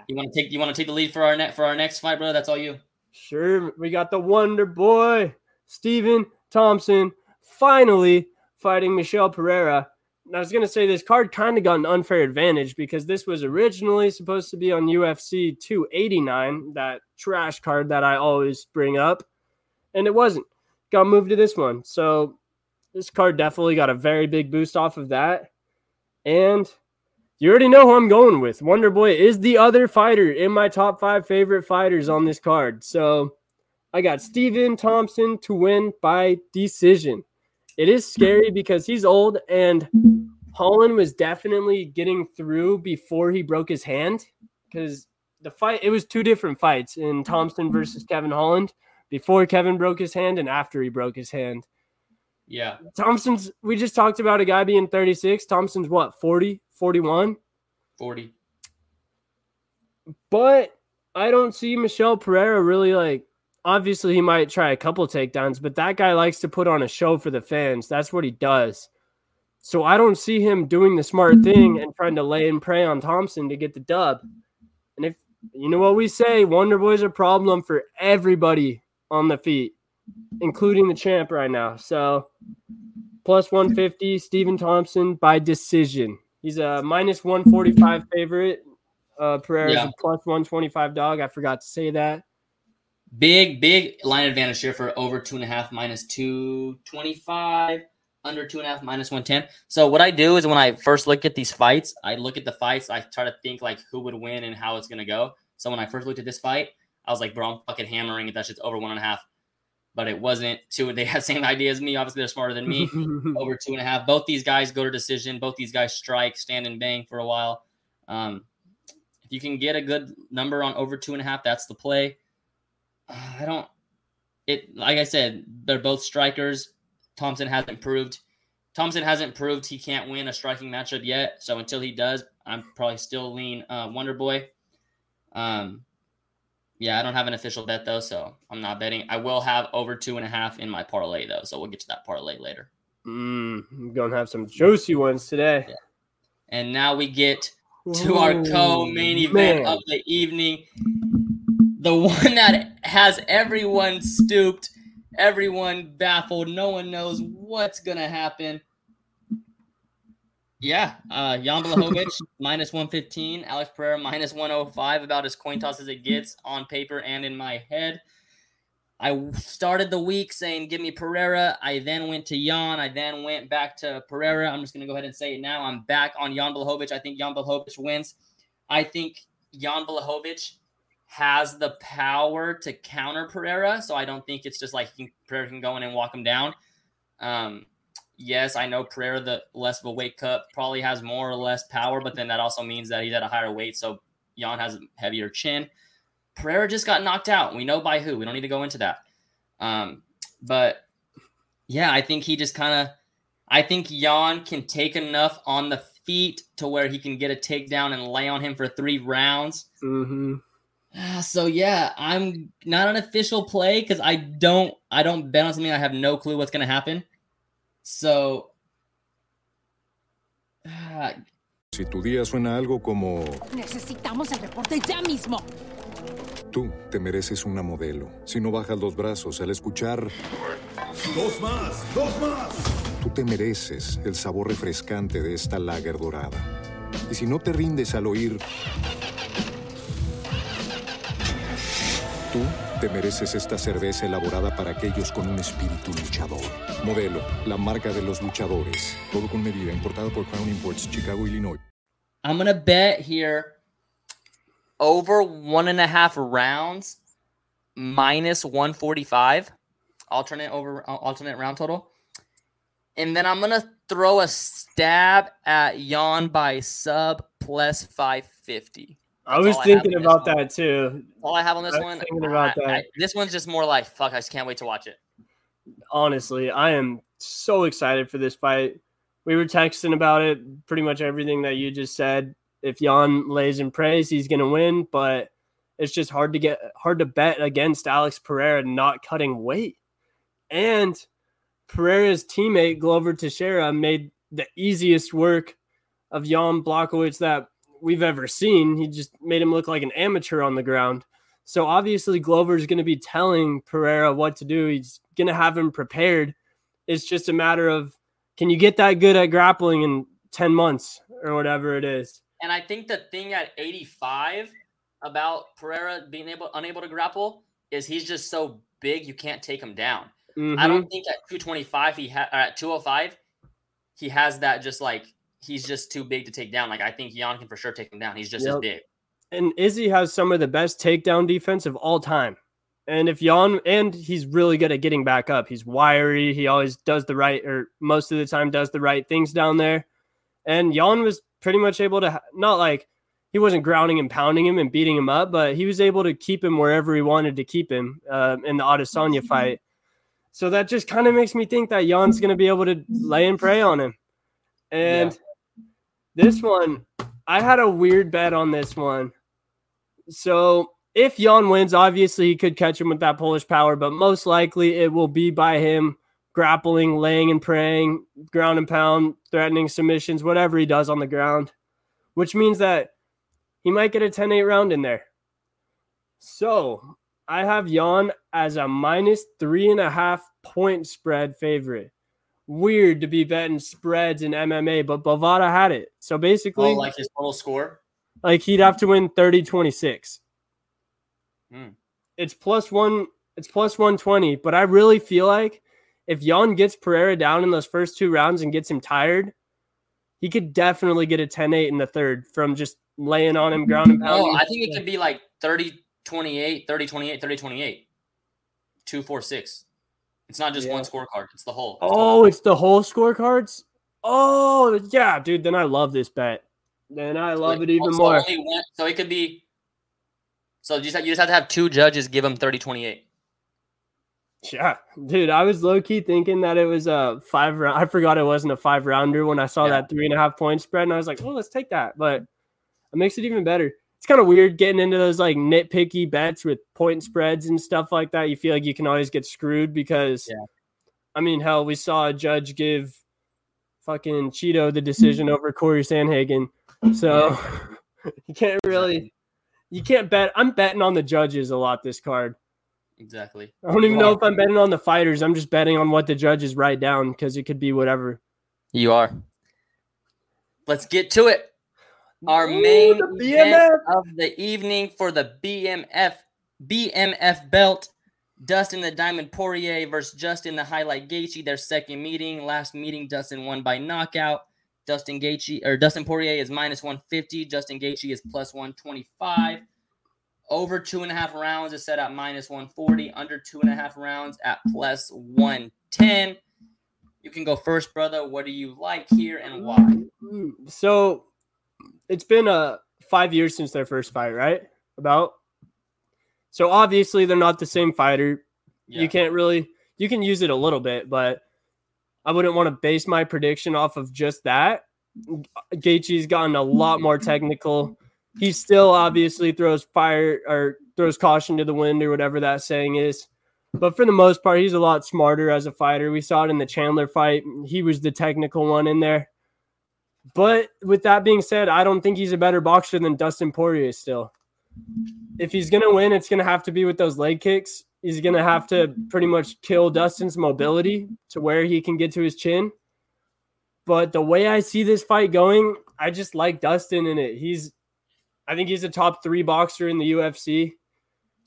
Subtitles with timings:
[0.06, 1.74] You want to take you want to take the lead for our net for our
[1.74, 2.34] next fight, bro?
[2.34, 2.78] That's all you.
[3.12, 5.34] sure, we got the Wonder Boy,
[5.66, 9.88] Stephen Thompson, finally fighting Michel Pereira.
[10.36, 13.44] I was gonna say this card kind of got an unfair advantage because this was
[13.44, 19.22] originally supposed to be on UFC 289, that trash card that I always bring up,
[19.94, 20.46] and it wasn't.
[20.90, 22.38] Got moved to this one, so
[22.94, 25.52] this card definitely got a very big boost off of that.
[26.24, 26.70] And
[27.38, 28.62] you already know who I'm going with.
[28.62, 32.84] Wonder Boy is the other fighter in my top five favorite fighters on this card.
[32.84, 33.34] So
[33.92, 37.24] I got Stephen Thompson to win by decision.
[37.78, 39.88] It is scary because he's old and
[40.52, 44.26] Holland was definitely getting through before he broke his hand
[44.70, 45.06] because
[45.40, 48.72] the fight, it was two different fights in Thompson versus Kevin Holland
[49.10, 51.66] before Kevin broke his hand and after he broke his hand.
[52.46, 52.76] Yeah.
[52.96, 55.46] Thompson's, we just talked about a guy being 36.
[55.46, 57.36] Thompson's what, 40, 41?
[57.98, 58.32] 40.
[60.30, 60.72] But
[61.14, 63.24] I don't see Michel Pereira really like.
[63.64, 66.88] Obviously, he might try a couple takedowns, but that guy likes to put on a
[66.88, 67.86] show for the fans.
[67.88, 68.88] That's what he does.
[69.60, 72.84] So I don't see him doing the smart thing and trying to lay and prey
[72.84, 74.20] on Thompson to get the dub.
[74.96, 75.14] And if
[75.52, 79.74] you know what we say, Wonder Boy's a problem for everybody on the feet,
[80.40, 81.76] including the champ right now.
[81.76, 82.26] So
[83.24, 86.18] plus 150, Stephen Thompson by decision.
[86.42, 88.64] He's a minus 145 favorite.
[89.20, 89.84] Uh, Pereira's Yeah.
[89.88, 91.20] a plus 125 dog.
[91.20, 92.24] I forgot to say that.
[93.18, 97.80] Big, big line advantage here for over two and a half minus 225,
[98.24, 99.50] under two and a half minus 110.
[99.68, 102.46] So, what I do is when I first look at these fights, I look at
[102.46, 105.04] the fights, I try to think like who would win and how it's going to
[105.04, 105.32] go.
[105.58, 106.70] So, when I first looked at this fight,
[107.04, 108.34] I was like, bro, I'm fucking hammering it.
[108.34, 109.20] That shit's over one and a half.
[109.94, 110.90] But it wasn't two.
[110.94, 111.96] They had the same idea as me.
[111.96, 112.88] Obviously, they're smarter than me.
[113.36, 114.06] over two and a half.
[114.06, 115.38] Both these guys go to decision.
[115.38, 117.62] Both these guys strike, stand and bang for a while.
[118.08, 118.44] Um,
[119.22, 121.74] if you can get a good number on over two and a half, that's the
[121.74, 122.16] play.
[123.08, 123.68] Uh, I don't.
[124.46, 126.70] It like I said, they're both strikers.
[127.16, 128.20] Thompson hasn't proved.
[128.74, 131.36] Thompson hasn't proved he can't win a striking matchup yet.
[131.40, 134.48] So until he does, I'm probably still lean uh, Wonder Boy.
[135.32, 135.84] Um,
[136.78, 139.04] yeah, I don't have an official bet though, so I'm not betting.
[139.08, 141.80] I will have over two and a half in my parlay though, so we'll get
[141.80, 142.70] to that parlay later.
[143.06, 145.66] mm, I'm gonna have some juicy ones today.
[146.48, 147.50] And now we get
[147.94, 149.72] to our co-main event man.
[149.72, 150.64] of the evening.
[151.80, 154.70] The one that has everyone stooped,
[155.18, 156.48] everyone baffled.
[156.48, 158.60] No one knows what's gonna happen.
[160.60, 165.88] Yeah, uh, Jan Blachowicz minus 115, Alex Pereira minus 105, about as coin toss as
[165.88, 168.00] it gets on paper and in my head.
[169.02, 171.58] I started the week saying, give me Pereira.
[171.60, 172.78] I then went to Jan.
[172.78, 174.48] I then went back to Pereira.
[174.48, 175.64] I'm just going to go ahead and say it now.
[175.64, 176.92] I'm back on Jan Blachowicz.
[176.92, 178.14] I think Jan Blachowicz wins.
[178.70, 179.18] I think
[179.58, 180.52] Jan Blachowicz
[181.12, 183.82] has the power to counter Pereira.
[183.82, 186.22] So I don't think it's just like can, Pereira can go in and walk him
[186.22, 186.54] down.
[187.20, 187.66] Um,
[188.16, 191.64] yes, I know Pereira, the less of a weight cut, probably has more or less
[191.68, 193.76] power, but then that also means that he's at a higher weight.
[193.76, 194.00] So
[194.38, 195.68] Jan has a heavier chin.
[196.34, 197.54] Pereira just got knocked out.
[197.54, 198.16] We know by who.
[198.16, 199.00] We don't need to go into that.
[199.60, 200.02] Um,
[200.40, 200.86] but
[201.68, 202.94] yeah, I think he just kind of,
[203.48, 207.36] I think Jan can take enough on the feet to where he can get a
[207.36, 209.66] takedown and lay on him for three rounds.
[209.82, 210.36] Mm-hmm.
[211.22, 215.72] So yeah, I'm not an official play because I don't, I don't bet on something.
[215.72, 217.04] I have no clue what's gonna happen.
[217.82, 218.50] So.
[220.66, 221.12] Uh,
[221.74, 223.24] Si tu día suena algo como
[223.56, 225.38] Necesitamos el reporte ya mismo.
[226.52, 230.06] tú te mereces una modelo, si no bajas los brazos al escuchar
[231.16, 232.48] Dos más, dos más.
[233.02, 236.38] Tú te mereces el sabor refrescante de esta lager dorada.
[237.10, 238.38] Y si no te rindes al oír,
[242.32, 242.40] tú
[242.80, 246.40] te mereces esta cerveza elaborada para aquellos con un espíritu luchador.
[246.84, 248.96] Modelo, la marca de los luchadores.
[249.12, 251.60] Todo con medida, importado por Crown Imports, Chicago, Illinois.
[252.24, 253.58] I'm gonna bet here
[254.80, 256.98] over one and a half rounds
[257.76, 259.52] minus 145
[260.08, 261.88] alternate over alternate round total
[262.96, 269.44] and then i'm gonna throw a stab at Jan by sub plus 550 I That's
[269.46, 271.04] was I have thinking this about that too.
[271.22, 272.84] all i have on this I one thinking about I- I- that.
[272.96, 274.96] this one's just more like fuck i just can't wait to watch it
[275.92, 278.80] Honestly, I am so excited for this fight.
[279.24, 282.34] We were texting about it, pretty much everything that you just said.
[282.62, 285.28] If Jan lays and prays, he's gonna win, but
[285.78, 289.76] it's just hard to get hard to bet against Alex Pereira not cutting weight.
[290.50, 290.96] And
[291.68, 295.56] Pereira's teammate Glover Teixeira made the easiest work
[296.10, 297.46] of Jan Blachowicz that
[297.82, 298.76] we've ever seen.
[298.78, 301.04] He just made him look like an amateur on the ground.
[301.44, 304.66] So obviously Glover's going to be telling Pereira what to do.
[304.68, 306.34] He's going to have him prepared.
[306.86, 307.94] It's just a matter of
[308.38, 312.22] can you get that good at grappling in 10 months or whatever it is.
[312.42, 314.50] and i think the thing at 85
[315.02, 319.62] about pereira being able unable to grapple is he's just so big you can't take
[319.62, 320.68] him down I Mhm.
[320.68, 323.16] don't think at 225 he had at 205
[323.94, 325.04] he has that just like
[325.44, 326.68] he's just too big to take down.
[326.68, 328.16] Like I think Jan can for sure take him down.
[328.16, 328.80] He's just as big.
[329.30, 332.36] and Izzy has some of the best takedown defense of all time.
[332.86, 335.48] And if Jan and he's really good at getting back up.
[335.48, 336.34] He's wiry.
[336.34, 339.56] He always does the right or most of the time does the right things down
[339.56, 339.86] there.
[340.44, 342.88] And Jan was pretty much able to not like
[343.32, 346.12] he wasn't grounding and pounding him and beating him up, but he was able to
[346.12, 349.60] keep him wherever he wanted to keep him uh, in the Adesanya fight.
[350.32, 352.84] So that just kind of makes me think that Jan's going to be able to
[352.88, 353.94] lay and pray on him.
[354.70, 355.16] And
[356.14, 356.84] this one,
[357.26, 359.12] I had a weird bet on this one.
[360.08, 364.26] So if Jan wins, obviously he could catch him with that Polish power, but most
[364.26, 365.96] likely it will be by him
[366.32, 371.52] grappling, laying and praying, ground and pound, threatening submissions, whatever he does on the ground,
[372.14, 372.90] which means that
[373.64, 375.04] he might get a 10 8 round in there.
[376.18, 376.96] So
[377.28, 381.92] I have Jan as a minus three and a half point spread favorite.
[382.48, 385.88] Weird to be betting spreads in MMA, but Bovada had it.
[386.00, 387.80] So basically, Oh, like his total score.
[388.22, 390.20] like he'd have to win 30 26
[391.52, 391.68] Hmm.
[392.16, 395.62] it's plus one it's plus 120 but i really feel like
[396.06, 399.32] if Jan gets pereira down in those first two rounds and gets him tired
[400.20, 403.90] he could definitely get a 10-8 in the third from just laying on him ground
[403.90, 405.72] and pound No, I think it could be like 30
[406.04, 407.88] 28, 30 28, 30 28.
[408.86, 409.64] 2 4 6.
[410.32, 411.74] It's not just one scorecard, it's the whole.
[411.74, 412.22] it's the oh, whole.
[412.22, 413.64] oh it's the whole scorecards
[414.02, 416.42] oh yeah dude then i love this bet
[416.88, 419.44] then i love So it even oh, more only one- so it could be.
[420.62, 423.04] So you just, you just have to have two judges give them 30 28.
[424.52, 427.78] Yeah, dude, I was low key thinking that it was a five round.
[427.78, 429.70] I forgot it wasn't a five rounder when I saw Yeah.
[429.82, 431.96] that three and a half point spread, and I was like, "Oh, let's take that."
[431.98, 433.72] But it makes it even better.
[434.02, 437.92] It's kind of weird getting into those like nitpicky bets with point spreads and stuff
[437.92, 438.28] like that.
[438.28, 440.44] You feel like you can always get screwed because, Yeah.
[441.14, 443.00] I mean, hell, we saw a judge give
[443.86, 446.48] fucking Cheeto the decision over Corey Sandhagen,
[446.92, 447.38] so
[448.26, 449.14] you can't really,
[449.70, 450.32] you can't bet.
[450.34, 452.34] I'm betting on the judges a lot this card.
[452.98, 453.54] Exactly.
[453.64, 455.22] I don't even know if I'm betting on the fighters.
[455.22, 458.20] I'm just betting on what the judges write down because it could be whatever.
[458.72, 459.12] You are.
[460.66, 461.51] Let's get to it.
[462.26, 466.14] Our Ooh, main event of the evening for the BMF
[466.66, 467.88] BMF belt.
[468.44, 471.44] Dustin the Diamond Poirier versus Justin the Highlight Gaethje.
[471.44, 472.44] Their second meeting.
[472.44, 474.42] Last meeting, Dustin won by knockout.
[474.86, 477.44] Dustin Gaethje or Dustin Poirier is minus 150.
[477.44, 479.60] Justin Gaethje is plus 125.
[480.50, 483.12] Over two and a half rounds is set at minus 140.
[483.12, 486.36] Under two and a half rounds at plus 110.
[487.22, 488.28] You can go first, brother.
[488.28, 490.02] What do you like here and why?
[490.66, 491.26] So
[492.08, 492.76] it's been uh,
[493.10, 494.62] five years since their first fight, right?
[494.98, 495.32] About.
[496.50, 498.44] So obviously they're not the same fighter.
[498.86, 499.02] Yeah.
[499.02, 499.68] You can't really.
[499.98, 501.40] You can use it a little bit, but
[502.24, 504.82] I wouldn't want to base my prediction off of just that.
[505.74, 507.96] Gaethje's gotten a lot more technical.
[508.38, 512.96] He still obviously throws fire or throws caution to the wind or whatever that saying
[512.96, 513.26] is.
[513.74, 516.10] But for the most part, he's a lot smarter as a fighter.
[516.10, 517.42] We saw it in the Chandler fight.
[517.66, 519.28] He was the technical one in there.
[520.34, 523.92] But with that being said, I don't think he's a better boxer than Dustin Poirier
[523.92, 524.32] still.
[525.38, 527.84] If he's going to win, it's going to have to be with those leg kicks.
[528.02, 532.12] He's going to have to pretty much kill Dustin's mobility to where he can get
[532.12, 532.70] to his chin.
[533.84, 537.36] But the way I see this fight going, I just like Dustin in it.
[537.36, 537.72] He's,
[538.48, 540.72] I think he's a top three boxer in the UFC.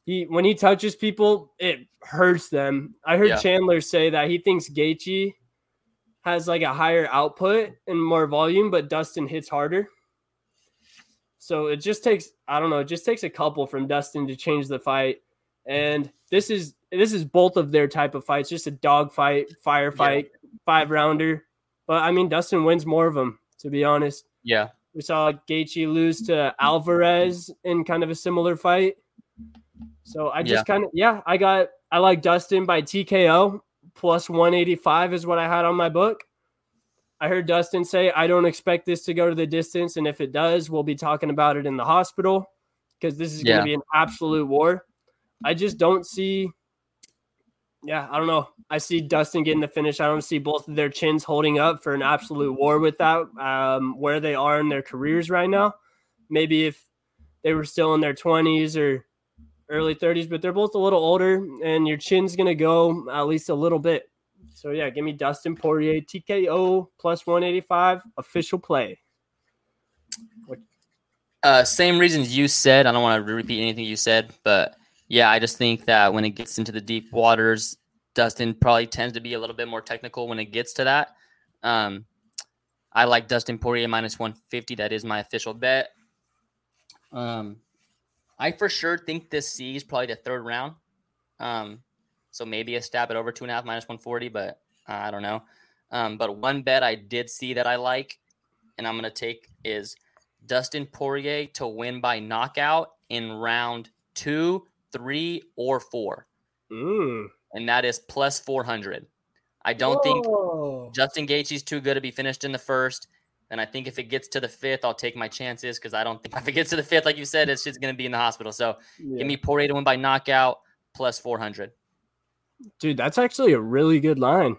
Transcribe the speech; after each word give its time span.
He 0.06 0.26
when 0.30 0.46
he 0.46 0.54
touches 0.54 0.96
people, 0.96 1.54
it 1.58 1.80
hurts 2.04 2.50
them. 2.50 2.94
I 3.06 3.18
heard 3.18 3.30
Yeah. 3.30 3.38
Chandler 3.38 3.82
say 3.82 4.12
that 4.12 4.30
he 4.30 4.38
thinks 4.38 4.70
Gaethje 4.70 5.34
has 6.26 6.48
like 6.48 6.64
a 6.64 6.74
higher 6.74 7.08
output 7.12 7.72
and 7.88 8.04
more 8.04 8.26
volume, 8.26 8.72
but 8.72 8.90
Dustin 8.90 9.28
hits 9.28 9.48
harder. 9.48 9.88
So 11.38 11.68
it 11.68 11.78
just 11.78 12.04
takes 12.04 12.30
I 12.48 12.60
don't 12.60 12.72
know, 12.72 12.80
it 12.80 12.88
just 12.88 13.06
takes 13.06 13.24
a 13.24 13.30
couple 13.30 13.68
from 13.68 13.88
Dustin 13.88 14.28
to 14.28 14.36
change 14.36 14.68
the 14.68 14.80
fight. 14.80 15.22
And 15.68 16.12
this 16.32 16.50
is 16.50 16.74
this 16.92 17.14
is 17.14 17.24
both 17.24 17.58
of 17.58 17.72
their 17.72 17.88
type 17.88 18.16
of 18.16 18.26
fights, 18.26 18.50
just 18.50 18.66
a 18.66 18.72
dog 18.72 19.14
fight, 19.14 19.54
firefight, 19.64 20.30
five 20.66 20.90
rounder. 20.90 21.46
But 21.86 22.02
I 22.02 22.12
mean, 22.12 22.28
Dustin 22.28 22.64
wins 22.64 22.88
more 22.88 23.06
of 23.06 23.14
them, 23.14 23.38
to 23.60 23.70
be 23.70 23.84
honest. 23.84 24.26
Yeah. 24.44 24.70
We 24.96 25.02
saw 25.02 25.32
Gaethje 25.48 25.92
lose 25.92 26.22
to 26.24 26.56
Alvarez 26.60 27.52
in 27.64 27.84
kind 27.84 28.04
of 28.04 28.10
a 28.10 28.16
similar 28.16 28.56
fight. 28.56 28.96
So 30.04 30.30
I 30.30 30.42
just 30.42 30.66
kind 30.66 30.84
of 30.84 30.90
yeah, 30.94 31.22
I 31.28 31.38
got 31.38 31.68
I 31.92 32.00
like 32.00 32.24
Dustin 32.24 32.66
by 32.66 32.82
TKO 32.82 33.60
plus 33.96 34.30
185 34.30 35.14
is 35.14 35.26
what 35.26 35.40
I 35.40 35.48
had 35.48 35.66
on 35.66 35.76
my 35.76 35.90
book. 35.90 36.24
I 37.20 37.28
heard 37.28 37.48
Dustin 37.48 37.86
say 37.86 38.12
I 38.12 38.28
don't 38.28 38.46
expect 38.46 38.86
this 38.86 39.04
to 39.06 39.14
go 39.14 39.30
to 39.30 39.36
the 39.36 39.48
distance 39.48 39.98
and 39.98 40.06
if 40.06 40.20
it 40.22 40.32
does, 40.32 40.70
we'll 40.70 40.84
be 40.84 40.96
talking 40.96 41.30
about 41.30 41.58
it 41.58 41.66
in 41.66 41.78
the 41.78 41.86
hospital 41.86 42.50
because 43.00 43.18
this 43.18 43.34
is 43.34 43.44
going 43.44 43.60
to 43.60 43.64
be 43.64 43.74
an 43.74 43.82
absolute 43.94 44.46
war. 44.46 44.86
I 45.44 45.54
just 45.54 45.78
don't 45.78 46.06
see 46.06 46.50
yeah, 47.86 48.08
I 48.10 48.18
don't 48.18 48.26
know. 48.26 48.50
I 48.70 48.80
see 48.80 49.00
Dustin 49.00 49.44
getting 49.44 49.62
the 49.62 49.68
finish. 49.68 50.00
I 50.00 50.08
don't 50.08 50.24
see 50.24 50.40
both 50.40 50.68
of 50.68 50.76
their 50.76 50.90
chins 50.90 51.24
holding 51.24 51.60
up 51.60 51.84
for 51.84 51.94
an 51.94 52.02
absolute 52.02 52.54
war 52.54 52.80
with 52.80 52.98
that. 52.98 53.28
Um, 53.40 54.00
where 54.00 54.20
they 54.20 54.34
are 54.34 54.60
in 54.60 54.70
their 54.70 54.82
careers 54.82 55.30
right 55.30 55.50
now. 55.50 55.76
Maybe 56.28 56.66
if 56.66 56.84
they 57.44 57.54
were 57.54 57.64
still 57.64 57.94
in 57.94 58.02
their 58.02 58.16
20s 58.16 58.76
or 58.76 59.06
early 59.70 59.96
30s, 59.96 60.30
but 60.30 60.42
they're 60.42 60.54
both 60.54 60.76
a 60.76 60.80
little 60.80 61.00
older, 61.00 61.46
and 61.64 61.88
your 61.88 61.98
chin's 61.98 62.36
going 62.36 62.48
to 62.48 62.56
go 62.56 63.10
at 63.12 63.28
least 63.28 63.50
a 63.50 63.56
little 63.56 63.80
bit. 63.80 64.10
So, 64.54 64.72
yeah, 64.72 64.90
give 64.90 65.04
me 65.04 65.12
Dustin 65.12 65.56
Poirier, 65.56 66.02
TKO 66.02 66.88
plus 67.00 67.26
185, 67.26 68.02
official 68.18 68.60
play. 68.60 69.00
Uh, 71.44 71.64
same 71.64 72.00
reasons 72.00 72.36
you 72.36 72.48
said. 72.48 72.88
I 72.88 72.92
don't 72.92 73.04
want 73.04 73.24
to 73.24 73.34
repeat 73.34 73.62
anything 73.62 73.86
you 73.86 73.96
said, 73.96 74.34
but 74.44 74.76
yeah, 75.08 75.30
I 75.30 75.38
just 75.38 75.60
think 75.60 75.86
that 75.86 76.12
when 76.12 76.26
it 76.26 76.32
gets 76.32 76.58
into 76.58 76.72
the 76.72 76.82
deep 76.82 77.12
waters, 77.14 77.78
Dustin 78.16 78.56
probably 78.56 78.88
tends 78.88 79.14
to 79.14 79.20
be 79.20 79.36
a 79.36 79.40
little 79.40 79.56
bit 79.56 79.68
more 79.68 79.82
technical 79.82 80.28
when 80.28 80.40
it 80.40 80.46
gets 80.46 80.74
to 80.74 80.86
that. 80.86 81.10
Um, 81.62 82.06
I 82.92 83.06
like 83.06 83.28
Dustin 83.28 83.60
Poirier 83.60 83.88
minus 83.88 84.18
150. 84.18 84.74
That 84.76 84.92
is 84.92 85.06
my 85.06 85.20
official 85.20 85.54
bet. 85.54 85.90
Um, 87.12 87.58
I 88.38 88.52
for 88.52 88.70
sure 88.70 88.98
think 88.98 89.30
this 89.30 89.50
C 89.50 89.76
is 89.76 89.84
probably 89.84 90.08
the 90.08 90.16
third 90.16 90.46
round. 90.46 90.76
Um, 91.40 91.80
so 92.32 92.46
maybe 92.46 92.76
a 92.76 92.82
stab 92.82 93.12
at 93.12 93.18
over 93.18 93.32
two 93.32 93.46
and 93.46 93.52
a 93.52 93.54
half 93.54 93.66
minus 93.66 93.88
140, 93.88 94.30
but 94.30 94.60
uh, 94.88 94.94
I 94.94 95.12
don't 95.12 95.22
know. 95.22 95.44
Um, 95.92 96.18
but 96.18 96.38
one 96.38 96.62
bet 96.62 96.84
I 96.84 96.96
did 96.96 97.30
see 97.30 97.54
that 97.54 97.68
I 97.68 97.76
like, 97.76 98.20
and 98.78 98.88
I'm 98.88 98.96
going 98.96 99.04
to 99.04 99.10
take 99.10 99.50
is 99.64 99.96
Dustin 100.46 100.86
Poirier 100.86 101.46
to 101.54 101.68
win 101.68 102.02
by 102.02 102.20
knockout 102.20 102.92
in 103.10 103.32
round 103.32 103.90
two, 104.14 104.68
three, 104.92 105.44
or 105.56 105.80
four. 105.80 106.28
Mm. 106.72 107.28
And 107.54 107.70
that 107.70 107.86
is 107.86 108.00
plus 108.00 108.40
400. 108.40 109.06
I 109.64 109.74
don't 109.74 110.04
think 110.04 110.26
Whoa. 110.28 110.92
Justin 110.94 111.26
Gaethje's 111.26 111.64
too 111.64 111.80
good 111.80 111.96
to 111.96 112.02
be 112.02 112.12
finished 112.12 112.44
in 112.44 112.52
the 112.52 112.60
first. 112.60 113.08
And 113.52 113.62
I 113.62 113.66
think 113.66 113.88
if 113.88 114.00
it 114.00 114.04
gets 114.04 114.28
to 114.30 114.40
the 114.40 114.48
fifth, 114.48 114.84
I'll 114.84 114.94
take 114.94 115.16
my 115.16 115.28
chances 115.28 115.78
because 115.78 115.94
I 115.94 116.04
don't 116.04 116.22
think 116.22 116.36
if 116.38 116.48
it 116.48 116.54
gets 116.54 116.70
to 116.72 116.76
the 116.76 116.84
fifth, 116.84 117.06
like 117.06 117.18
you 117.18 117.26
said, 117.26 117.50
it's 117.50 117.64
just 117.64 117.80
going 117.80 117.94
to 117.94 117.98
be 117.98 118.06
in 118.06 118.12
the 118.12 118.18
hospital. 118.18 118.52
So 118.52 118.78
Yeah. 119.00 119.20
give 119.20 119.28
me 119.28 119.38
Poirier 119.38 119.68
to 119.68 119.74
win 119.76 119.84
by 119.84 119.96
knockout 119.96 120.60
plus 120.96 121.20
400. 121.20 121.72
Dude, 122.80 122.98
that's 122.98 123.18
actually 123.18 123.54
a 123.54 123.60
really 123.60 124.00
good 124.00 124.18
line. 124.20 124.58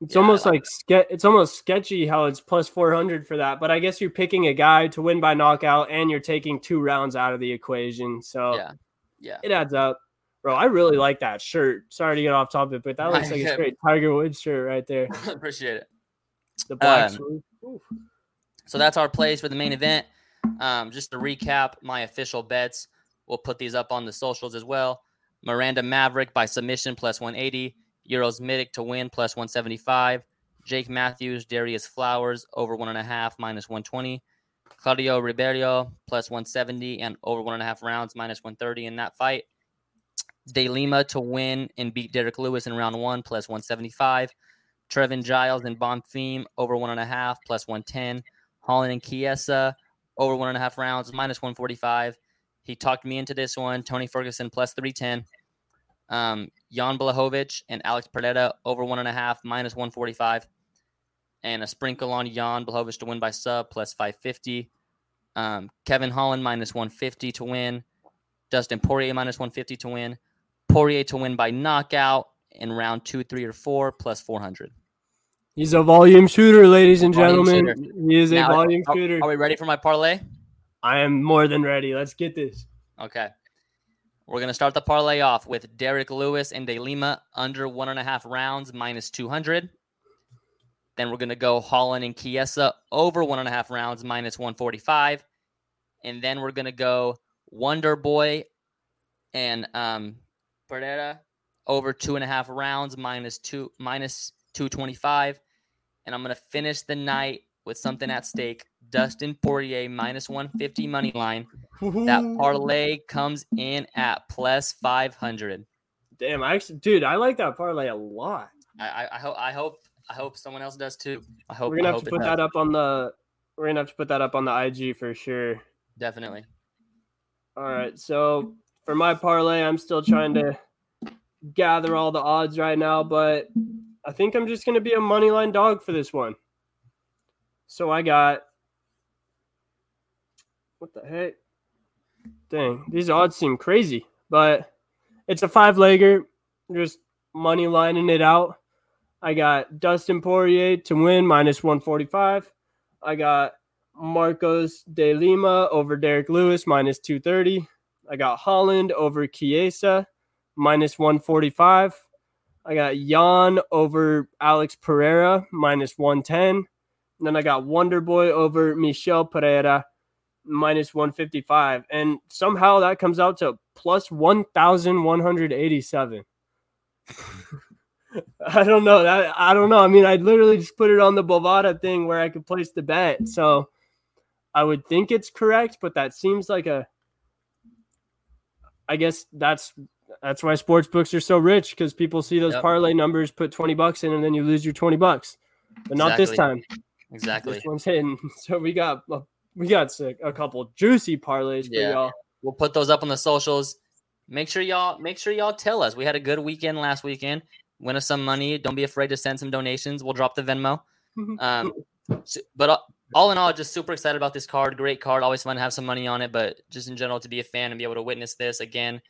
It's 0.00 0.14
Yeah, 0.14 0.20
almost 0.20 0.44
like 0.44 0.64
it's 0.88 1.24
almost 1.24 1.56
sketchy 1.56 2.06
how 2.06 2.26
it's 2.26 2.40
plus 2.40 2.68
400 2.68 3.26
for 3.26 3.38
that, 3.38 3.58
but 3.58 3.70
I 3.70 3.78
guess 3.78 4.00
you're 4.00 4.10
picking 4.10 4.48
a 4.48 4.54
guy 4.54 4.88
to 4.88 5.00
win 5.00 5.20
by 5.20 5.34
knockout 5.34 5.90
and 5.90 6.10
you're 6.10 6.20
taking 6.20 6.60
two 6.60 6.80
rounds 6.80 7.16
out 7.16 7.32
of 7.32 7.40
the 7.40 7.50
equation. 7.50 8.20
So 8.20 8.56
Yeah. 8.56 8.72
Yeah. 9.20 9.38
it 9.42 9.50
adds 9.50 9.72
up. 9.72 9.98
Bro, 10.42 10.56
I 10.56 10.64
really 10.66 10.98
like 10.98 11.20
that 11.20 11.40
shirt. 11.40 11.84
Sorry 11.88 12.16
to 12.16 12.22
get 12.22 12.34
off 12.34 12.52
topic, 12.52 12.82
but 12.84 12.98
that 12.98 13.10
looks 13.10 13.30
like 13.30 13.40
a 13.40 13.52
straight 13.52 13.76
Tiger 13.84 14.12
Woods 14.14 14.38
shirt 14.38 14.66
right 14.66 14.86
there. 14.86 15.08
Appreciate 15.26 15.76
it. 15.76 15.88
The 16.68 16.76
black 16.76 17.12
Um, 17.12 17.42
So 18.66 18.78
that's 18.78 18.96
our 18.96 19.08
plays 19.08 19.40
for 19.40 19.48
the 19.48 19.56
main 19.56 19.72
event. 19.72 20.06
Um, 20.60 20.90
just 20.90 21.10
to 21.10 21.18
recap 21.18 21.74
my 21.82 22.00
official 22.00 22.42
bets, 22.42 22.88
we'll 23.26 23.38
put 23.38 23.58
these 23.58 23.74
up 23.74 23.92
on 23.92 24.04
the 24.04 24.12
socials 24.12 24.54
as 24.54 24.64
well. 24.64 25.02
Miranda 25.44 25.82
Maverick 25.82 26.32
by 26.32 26.46
submission 26.46 26.94
plus 26.94 27.20
180. 27.20 27.76
Uros 28.04 28.40
Medic 28.40 28.72
to 28.72 28.82
win 28.82 29.10
plus 29.10 29.36
175. 29.36 30.22
Jake 30.64 30.88
Matthews, 30.88 31.44
Darrius 31.44 31.86
Flowers 31.86 32.46
over 32.54 32.76
one 32.76 32.88
and 32.88 32.98
a 32.98 33.02
half 33.02 33.38
minus 33.38 33.68
120. 33.68 34.22
Claudio 34.78 35.18
Ribeiro 35.18 35.92
plus 36.06 36.30
170 36.30 37.00
and 37.00 37.16
over 37.22 37.42
one 37.42 37.54
and 37.54 37.62
a 37.62 37.66
half 37.66 37.82
rounds 37.82 38.14
minus 38.14 38.42
130 38.42 38.86
in 38.86 38.96
that 38.96 39.16
fight. 39.16 39.44
De 40.52 40.68
Lima 40.68 41.04
to 41.04 41.20
win 41.20 41.68
and 41.78 41.94
beat 41.94 42.12
Derrick 42.12 42.38
Lewis 42.38 42.66
in 42.66 42.74
round 42.74 42.98
one 42.98 43.22
plus 43.22 43.48
175. 43.48 44.34
Trevin 44.94 45.24
Giles 45.24 45.64
and 45.64 45.78
Bonfim 45.78 46.44
over 46.56 46.76
one 46.76 46.90
and 46.90 47.00
a 47.00 47.04
half 47.04 47.38
plus 47.44 47.66
110. 47.66 48.22
Holland 48.60 48.92
and 48.92 49.02
Chiesa 49.02 49.76
over 50.16 50.36
one 50.36 50.48
and 50.48 50.56
a 50.56 50.60
half 50.60 50.78
rounds, 50.78 51.12
minus 51.12 51.42
145. 51.42 52.16
He 52.62 52.76
talked 52.76 53.04
me 53.04 53.18
into 53.18 53.34
this 53.34 53.56
one. 53.56 53.82
Tony 53.82 54.06
Ferguson 54.06 54.50
plus 54.50 54.72
310. 54.74 55.24
Um, 56.10 56.48
Jan 56.70 56.96
Blachowicz 56.96 57.64
and 57.68 57.82
Alex 57.84 58.06
Pereira 58.06 58.54
over 58.64 58.84
one 58.84 59.00
and 59.00 59.08
a 59.08 59.12
half, 59.12 59.40
minus 59.42 59.74
145. 59.74 60.46
And 61.42 61.64
a 61.64 61.66
sprinkle 61.66 62.12
on 62.12 62.30
Jan 62.30 62.64
Blachowicz 62.64 62.98
to 63.00 63.06
win 63.06 63.18
by 63.18 63.32
sub, 63.32 63.70
plus 63.70 63.92
550. 63.94 64.70
Um, 65.34 65.70
Kevin 65.84 66.10
Holland 66.10 66.44
minus 66.44 66.72
150 66.72 67.32
to 67.32 67.44
win. 67.44 67.82
Dustin 68.48 68.78
Poirier 68.78 69.12
minus 69.12 69.40
150 69.40 69.76
to 69.76 69.88
win. 69.88 70.18
Poirier 70.68 71.02
to 71.04 71.16
win 71.16 71.34
by 71.34 71.50
knockout 71.50 72.28
in 72.52 72.72
round 72.72 73.04
two, 73.04 73.24
three, 73.24 73.42
or 73.42 73.52
four, 73.52 73.90
plus 73.90 74.20
400. 74.20 74.70
He's 75.56 75.72
a 75.72 75.82
volume 75.82 76.26
shooter, 76.26 76.66
ladies 76.66 77.02
and 77.02 77.14
Volume 77.14 77.46
gentlemen. 77.46 78.08
He 78.10 78.18
is 78.18 78.32
a 78.32 78.42
volume 78.42 78.82
are- 78.88 78.96
shooter. 78.96 79.20
Are 79.22 79.28
we 79.28 79.36
ready 79.36 79.54
for 79.54 79.64
my 79.64 79.76
parlay? 79.76 80.18
I 80.82 81.00
am 81.00 81.22
more 81.22 81.46
than 81.46 81.62
ready. 81.62 81.94
Let's 81.94 82.12
get 82.12 82.34
this. 82.34 82.66
Okay. 83.00 83.28
We're 84.26 84.40
going 84.40 84.48
to 84.48 84.54
start 84.54 84.74
the 84.74 84.80
parlay 84.80 85.20
off 85.20 85.46
with 85.46 85.76
Derrick 85.76 86.10
Lewis 86.10 86.50
and 86.50 86.66
De 86.66 86.78
Lima 86.78 87.22
under 87.34 87.68
one 87.68 87.88
and 87.88 87.98
a 88.00 88.04
half 88.04 88.26
rounds, 88.26 88.72
minus 88.72 89.10
200. 89.10 89.70
Then 90.96 91.10
we're 91.10 91.18
going 91.18 91.28
to 91.28 91.36
go 91.36 91.60
Holland 91.60 92.04
and 92.04 92.16
Chiesa 92.16 92.74
over 92.90 93.22
one 93.22 93.38
and 93.38 93.46
a 93.46 93.50
half 93.50 93.70
rounds, 93.70 94.02
minus 94.02 94.38
145. 94.38 95.24
And 96.02 96.20
then 96.20 96.40
we're 96.40 96.52
going 96.52 96.64
to 96.66 96.72
go 96.72 97.16
Wonder 97.50 97.94
Boy 97.94 98.44
and 99.32 99.68
um, 99.72 100.16
Pereira 100.68 101.20
over 101.66 101.92
two 101.92 102.16
and 102.16 102.24
a 102.24 102.28
half 102.28 102.48
rounds, 102.48 102.96
minus 102.96 103.38
two, 103.38 103.70
minus 103.78 104.32
225. 104.54 105.40
And 106.06 106.14
I'm 106.14 106.22
going 106.22 106.34
to 106.34 106.40
finish 106.50 106.82
the 106.82 106.96
night 106.96 107.42
with 107.64 107.78
something 107.78 108.10
at 108.10 108.26
stake. 108.26 108.64
Dustin 108.90 109.34
Poirier 109.42 109.88
minus 109.88 110.28
150 110.28 110.86
money 110.86 111.12
line. 111.14 111.46
That 111.80 112.36
parlay 112.38 112.98
comes 113.08 113.44
in 113.56 113.86
at 113.96 114.28
plus 114.28 114.72
500. 114.72 115.66
Damn, 116.18 116.42
I 116.42 116.54
actually, 116.54 116.78
dude, 116.78 117.02
I 117.02 117.16
like 117.16 117.36
that 117.38 117.56
parlay 117.56 117.88
a 117.88 117.94
lot. 117.94 118.50
I, 118.78 118.88
I, 118.88 119.16
I 119.16 119.18
hope 119.18 119.36
I 119.38 119.52
hope 119.52 119.78
I 120.08 120.14
hope 120.14 120.36
someone 120.36 120.62
else 120.62 120.76
does 120.76 120.96
too. 120.96 121.22
I 121.48 121.54
hope 121.54 121.70
We're 121.70 121.78
gonna 121.78 121.88
I 121.88 121.92
have 121.92 122.04
to 122.04 122.10
put 122.10 122.22
that 122.22 122.40
up 122.40 122.52
on 122.54 122.72
the. 122.72 123.12
We're 123.56 123.66
gonna 123.66 123.80
have 123.80 123.88
to 123.88 123.94
put 123.94 124.08
that 124.08 124.20
up 124.20 124.34
on 124.34 124.44
the 124.44 124.64
IG 124.64 124.96
for 124.96 125.14
sure. 125.14 125.60
Definitely. 125.98 126.44
All 127.56 127.64
right, 127.64 127.98
so 127.98 128.54
for 128.84 128.94
my 128.94 129.14
parlay, 129.14 129.62
I'm 129.62 129.78
still 129.78 130.02
trying 130.02 130.34
to 130.34 130.58
gather 131.54 131.94
all 131.94 132.10
the 132.10 132.20
odds 132.20 132.58
right 132.58 132.78
now, 132.78 133.04
but 133.04 133.48
I 134.06 134.12
think 134.12 134.34
I'm 134.34 134.46
just 134.46 134.64
going 134.64 134.74
to 134.74 134.80
be 134.80 134.92
a 134.92 135.00
money 135.00 135.30
line 135.30 135.52
dog 135.52 135.82
for 135.82 135.92
this 135.92 136.12
one. 136.12 136.34
So 137.66 137.90
I 137.90 138.02
got 138.02 138.42
what 140.78 140.92
the 140.92 141.08
heck? 141.08 141.34
Dang, 142.50 142.84
these 142.90 143.08
odds 143.08 143.36
seem 143.36 143.56
crazy, 143.56 144.06
but 144.28 144.72
it's 145.26 145.42
a 145.42 145.48
five 145.48 145.76
legger. 145.76 146.24
Just 146.72 146.98
money 147.34 147.66
lining 147.66 148.10
it 148.10 148.20
out. 148.20 148.58
I 149.22 149.32
got 149.32 149.80
Dustin 149.80 150.20
Poirier 150.20 150.76
to 150.76 150.94
win 150.94 151.26
minus 151.26 151.62
145. 151.62 152.52
I 153.02 153.14
got 153.14 153.54
Marcos 153.96 154.82
de 154.92 155.14
Lima 155.14 155.68
over 155.70 155.96
Derrick 155.96 156.28
Lewis 156.28 156.66
minus 156.66 156.98
230. 156.98 157.66
I 158.10 158.16
got 158.16 158.38
Holland 158.38 158.92
over 158.92 159.26
Chiesa 159.26 160.06
minus 160.56 160.98
145. 160.98 162.03
I 162.66 162.74
got 162.74 162.96
Jan 162.96 163.60
over 163.70 164.28
Alex 164.40 164.74
Pereira 164.76 165.46
minus 165.52 165.98
110. 165.98 166.56
And 166.56 166.66
then 167.20 167.36
I 167.36 167.42
got 167.42 167.66
Wonder 167.66 168.00
Boy 168.00 168.30
over 168.30 168.74
Michel 168.74 169.24
Pereira 169.24 169.84
minus 170.44 170.92
155. 170.94 171.84
And 171.90 172.18
somehow 172.28 172.80
that 172.80 172.98
comes 172.98 173.20
out 173.20 173.38
to 173.38 173.58
plus 173.74 174.10
1,187. 174.10 176.24
I 178.46 178.62
don't 178.62 178.84
know. 178.84 179.02
That 179.02 179.34
I 179.36 179.54
don't 179.54 179.70
know. 179.70 179.80
I 179.80 179.88
mean, 179.88 180.06
I 180.06 180.16
literally 180.16 180.58
just 180.58 180.76
put 180.76 180.90
it 180.90 181.00
on 181.00 181.14
the 181.14 181.24
Bovada 181.24 181.80
thing 181.80 182.06
where 182.06 182.20
I 182.20 182.28
could 182.28 182.46
place 182.46 182.70
the 182.70 182.82
bet. 182.82 183.26
So 183.28 183.70
I 184.54 184.62
would 184.62 184.86
think 184.86 185.10
it's 185.10 185.30
correct, 185.30 185.78
but 185.80 185.94
that 185.94 186.14
seems 186.14 186.48
like 186.48 186.66
a 186.66 186.86
I 188.88 188.96
guess 188.96 189.26
that's 189.32 189.72
that's 190.22 190.42
why 190.42 190.54
sports 190.54 190.86
books 190.88 191.12
are 191.14 191.20
so 191.20 191.38
rich 191.38 191.70
because 191.70 191.94
people 191.94 192.22
see 192.22 192.38
those 192.38 192.54
Yep. 192.54 192.62
parlay 192.62 192.94
numbers, 192.94 193.30
put 193.30 193.52
20 193.52 193.74
bucks 193.74 194.04
in, 194.04 194.12
and 194.12 194.22
then 194.22 194.34
you 194.34 194.42
lose 194.42 194.64
your 194.64 194.74
20 194.74 194.96
bucks. 194.96 195.36
But 195.88 195.96
not 195.98 196.16
this 196.16 196.34
time. 196.36 196.62
Exactly. 197.12 197.54
This 197.54 197.64
one's 197.64 197.84
hitting. 197.84 198.18
So 198.38 198.58
we 198.58 198.72
got 198.72 199.02
a, 199.10 199.20
we 199.54 199.66
got 199.66 199.92
a, 200.00 200.32
couple 200.32 200.70
juicy 200.76 201.16
parlays 201.16 201.66
for 201.66 201.74
Yeah. 201.74 201.90
y'all. 201.90 202.12
We'll 202.42 202.52
put 202.52 202.74
those 202.74 202.90
up 202.90 203.02
on 203.02 203.08
the 203.08 203.16
socials. 203.16 203.76
Make 204.28 204.48
sure 204.48 204.62
y'all 204.62 204.98
make 204.98 205.18
sure 205.18 205.32
y'all 205.32 205.52
tell 205.52 205.82
us. 205.82 205.96
We 205.96 206.04
had 206.04 206.16
a 206.16 206.20
good 206.20 206.38
weekend 206.38 206.78
last 206.78 207.04
weekend. 207.04 207.42
Win 207.78 207.96
us 207.96 208.06
some 208.06 208.24
money. 208.24 208.58
Don't 208.58 208.74
be 208.74 208.84
afraid 208.84 209.08
to 209.08 209.16
send 209.16 209.38
some 209.38 209.50
donations. 209.50 210.02
We'll 210.02 210.12
drop 210.14 210.34
the 210.34 210.42
Venmo. 210.42 210.80
Um, 211.38 211.72
but 212.56 212.80
all 213.14 213.30
in 213.30 213.38
all, 213.38 213.52
just 213.52 213.72
super 213.72 213.92
excited 213.92 214.16
about 214.16 214.34
this 214.34 214.46
card. 214.46 214.76
Great 214.76 215.00
card. 215.00 215.22
Always 215.22 215.42
fun 215.42 215.56
to 215.56 215.62
have 215.62 215.72
some 215.72 215.86
money 215.86 216.06
on 216.06 216.20
it. 216.22 216.32
But 216.32 216.60
just 216.70 216.88
in 216.88 216.96
general, 216.96 217.20
to 217.20 217.28
be 217.28 217.38
a 217.40 217.44
fan 217.44 217.70
and 217.70 217.78
be 217.78 217.84
able 217.84 217.94
to 217.94 218.02
witness 218.02 218.34
this 218.34 218.60
again, 218.60 219.00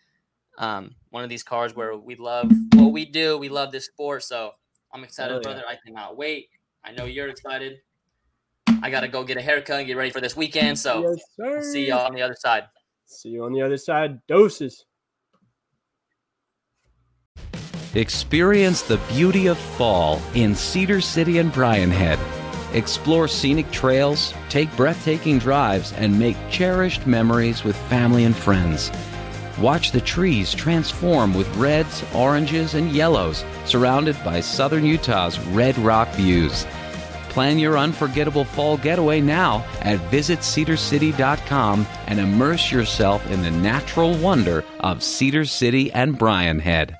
um, 0.58 0.94
one 1.10 1.24
of 1.24 1.30
these 1.30 1.42
cars 1.42 1.74
where 1.74 1.96
we 1.96 2.16
love 2.16 2.50
what 2.74 2.92
we 2.92 3.04
do. 3.04 3.38
We 3.38 3.48
love 3.48 3.72
this 3.72 3.86
sport. 3.86 4.22
So 4.22 4.52
I'm 4.92 5.04
excited, 5.04 5.30
Hell 5.32 5.40
yeah. 5.44 5.52
brother. 5.60 5.64
I 5.68 5.76
cannot 5.84 6.16
wait. 6.16 6.48
I 6.84 6.92
know 6.92 7.04
you're 7.04 7.28
excited. 7.28 7.78
I 8.82 8.90
gotta 8.90 9.08
go 9.08 9.24
get 9.24 9.36
a 9.36 9.42
haircut 9.42 9.78
and 9.78 9.86
get 9.86 9.96
ready 9.96 10.10
for 10.10 10.20
this 10.20 10.36
weekend. 10.36 10.78
So 10.78 11.16
Yes, 11.38 11.66
see 11.72 11.88
y'all 11.88 12.06
on 12.06 12.14
the 12.14 12.22
other 12.22 12.36
side. 12.38 12.64
See 13.06 13.30
you 13.30 13.44
on 13.44 13.52
the 13.52 13.62
other 13.62 13.76
side. 13.76 14.20
Doses. 14.26 14.84
Experience 17.94 18.82
the 18.82 18.96
beauty 19.08 19.46
of 19.46 19.56
fall 19.56 20.20
in 20.34 20.54
Cedar 20.54 21.00
City 21.00 21.38
and 21.38 21.52
Brian 21.52 21.90
Head. 21.90 22.18
Explore 22.74 23.28
scenic 23.28 23.70
trails, 23.70 24.34
take 24.48 24.74
breathtaking 24.76 25.38
drives, 25.38 25.92
and 25.92 26.18
make 26.18 26.36
cherished 26.50 27.06
memories 27.06 27.62
with 27.62 27.76
family 27.88 28.24
and 28.24 28.34
friends. 28.34 28.90
Watch 29.58 29.92
the 29.92 30.00
trees 30.00 30.52
transform 30.52 31.34
with 31.34 31.54
reds, 31.56 32.04
oranges, 32.14 32.74
and 32.74 32.90
yellows, 32.90 33.44
surrounded 33.66 34.16
by 34.24 34.40
southern 34.40 34.84
Utah's 34.84 35.38
red 35.38 35.78
rock 35.78 36.08
views. 36.10 36.66
Plan 37.28 37.58
your 37.58 37.78
unforgettable 37.78 38.44
fall 38.44 38.76
getaway 38.76 39.20
now 39.20 39.64
at 39.80 39.98
visitcedarcity.com 40.10 41.86
and 42.06 42.20
immerse 42.20 42.70
yourself 42.70 43.28
in 43.30 43.42
the 43.42 43.50
natural 43.50 44.16
wonder 44.18 44.64
of 44.80 45.02
Cedar 45.02 45.44
City 45.44 45.90
and 45.92 46.18
Brian 46.18 46.60
Head. 46.60 46.98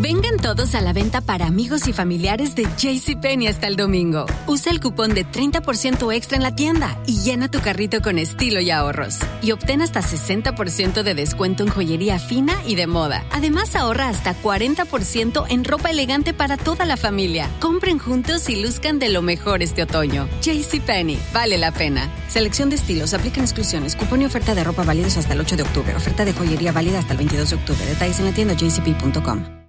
Vengan 0.00 0.38
todos 0.38 0.74
a 0.74 0.80
la 0.80 0.94
venta 0.94 1.20
para 1.20 1.44
amigos 1.44 1.86
y 1.86 1.92
familiares 1.92 2.54
de 2.54 2.62
JCPenney 2.62 3.48
hasta 3.48 3.66
el 3.66 3.76
domingo. 3.76 4.24
Usa 4.46 4.72
el 4.72 4.80
cupón 4.80 5.12
de 5.12 5.26
30% 5.26 6.10
extra 6.14 6.38
en 6.38 6.42
la 6.42 6.54
tienda 6.54 6.98
y 7.06 7.18
llena 7.18 7.50
tu 7.50 7.60
carrito 7.60 8.00
con 8.00 8.16
estilo 8.18 8.60
y 8.60 8.70
ahorros. 8.70 9.18
Y 9.42 9.52
obtén 9.52 9.82
hasta 9.82 10.00
60% 10.00 11.02
de 11.02 11.14
descuento 11.14 11.64
en 11.64 11.68
joyería 11.68 12.18
fina 12.18 12.54
y 12.66 12.76
de 12.76 12.86
moda. 12.86 13.26
Además, 13.30 13.76
ahorra 13.76 14.08
hasta 14.08 14.34
40% 14.34 15.44
en 15.50 15.64
ropa 15.64 15.90
elegante 15.90 16.32
para 16.32 16.56
toda 16.56 16.86
la 16.86 16.96
familia. 16.96 17.50
Compren 17.60 17.98
juntos 17.98 18.48
y 18.48 18.56
luzcan 18.56 18.98
de 18.98 19.10
lo 19.10 19.20
mejor 19.20 19.62
este 19.62 19.82
otoño. 19.82 20.30
JCPenney, 20.40 21.20
vale 21.34 21.58
la 21.58 21.72
pena. 21.72 22.08
Selección 22.30 22.70
de 22.70 22.76
estilos, 22.76 23.12
aplican 23.12 23.44
exclusiones. 23.44 23.96
Cupón 23.96 24.22
y 24.22 24.24
oferta 24.24 24.54
de 24.54 24.64
ropa 24.64 24.82
válidos 24.82 25.18
hasta 25.18 25.34
el 25.34 25.40
8 25.40 25.56
de 25.56 25.62
octubre. 25.64 25.94
Oferta 25.94 26.24
de 26.24 26.32
joyería 26.32 26.72
válida 26.72 27.00
hasta 27.00 27.12
el 27.12 27.18
22 27.18 27.50
de 27.50 27.56
octubre. 27.56 27.84
Detalles 27.84 28.18
en 28.18 28.24
la 28.24 28.32
tienda 28.32 28.54
jcp.com. 28.54 29.59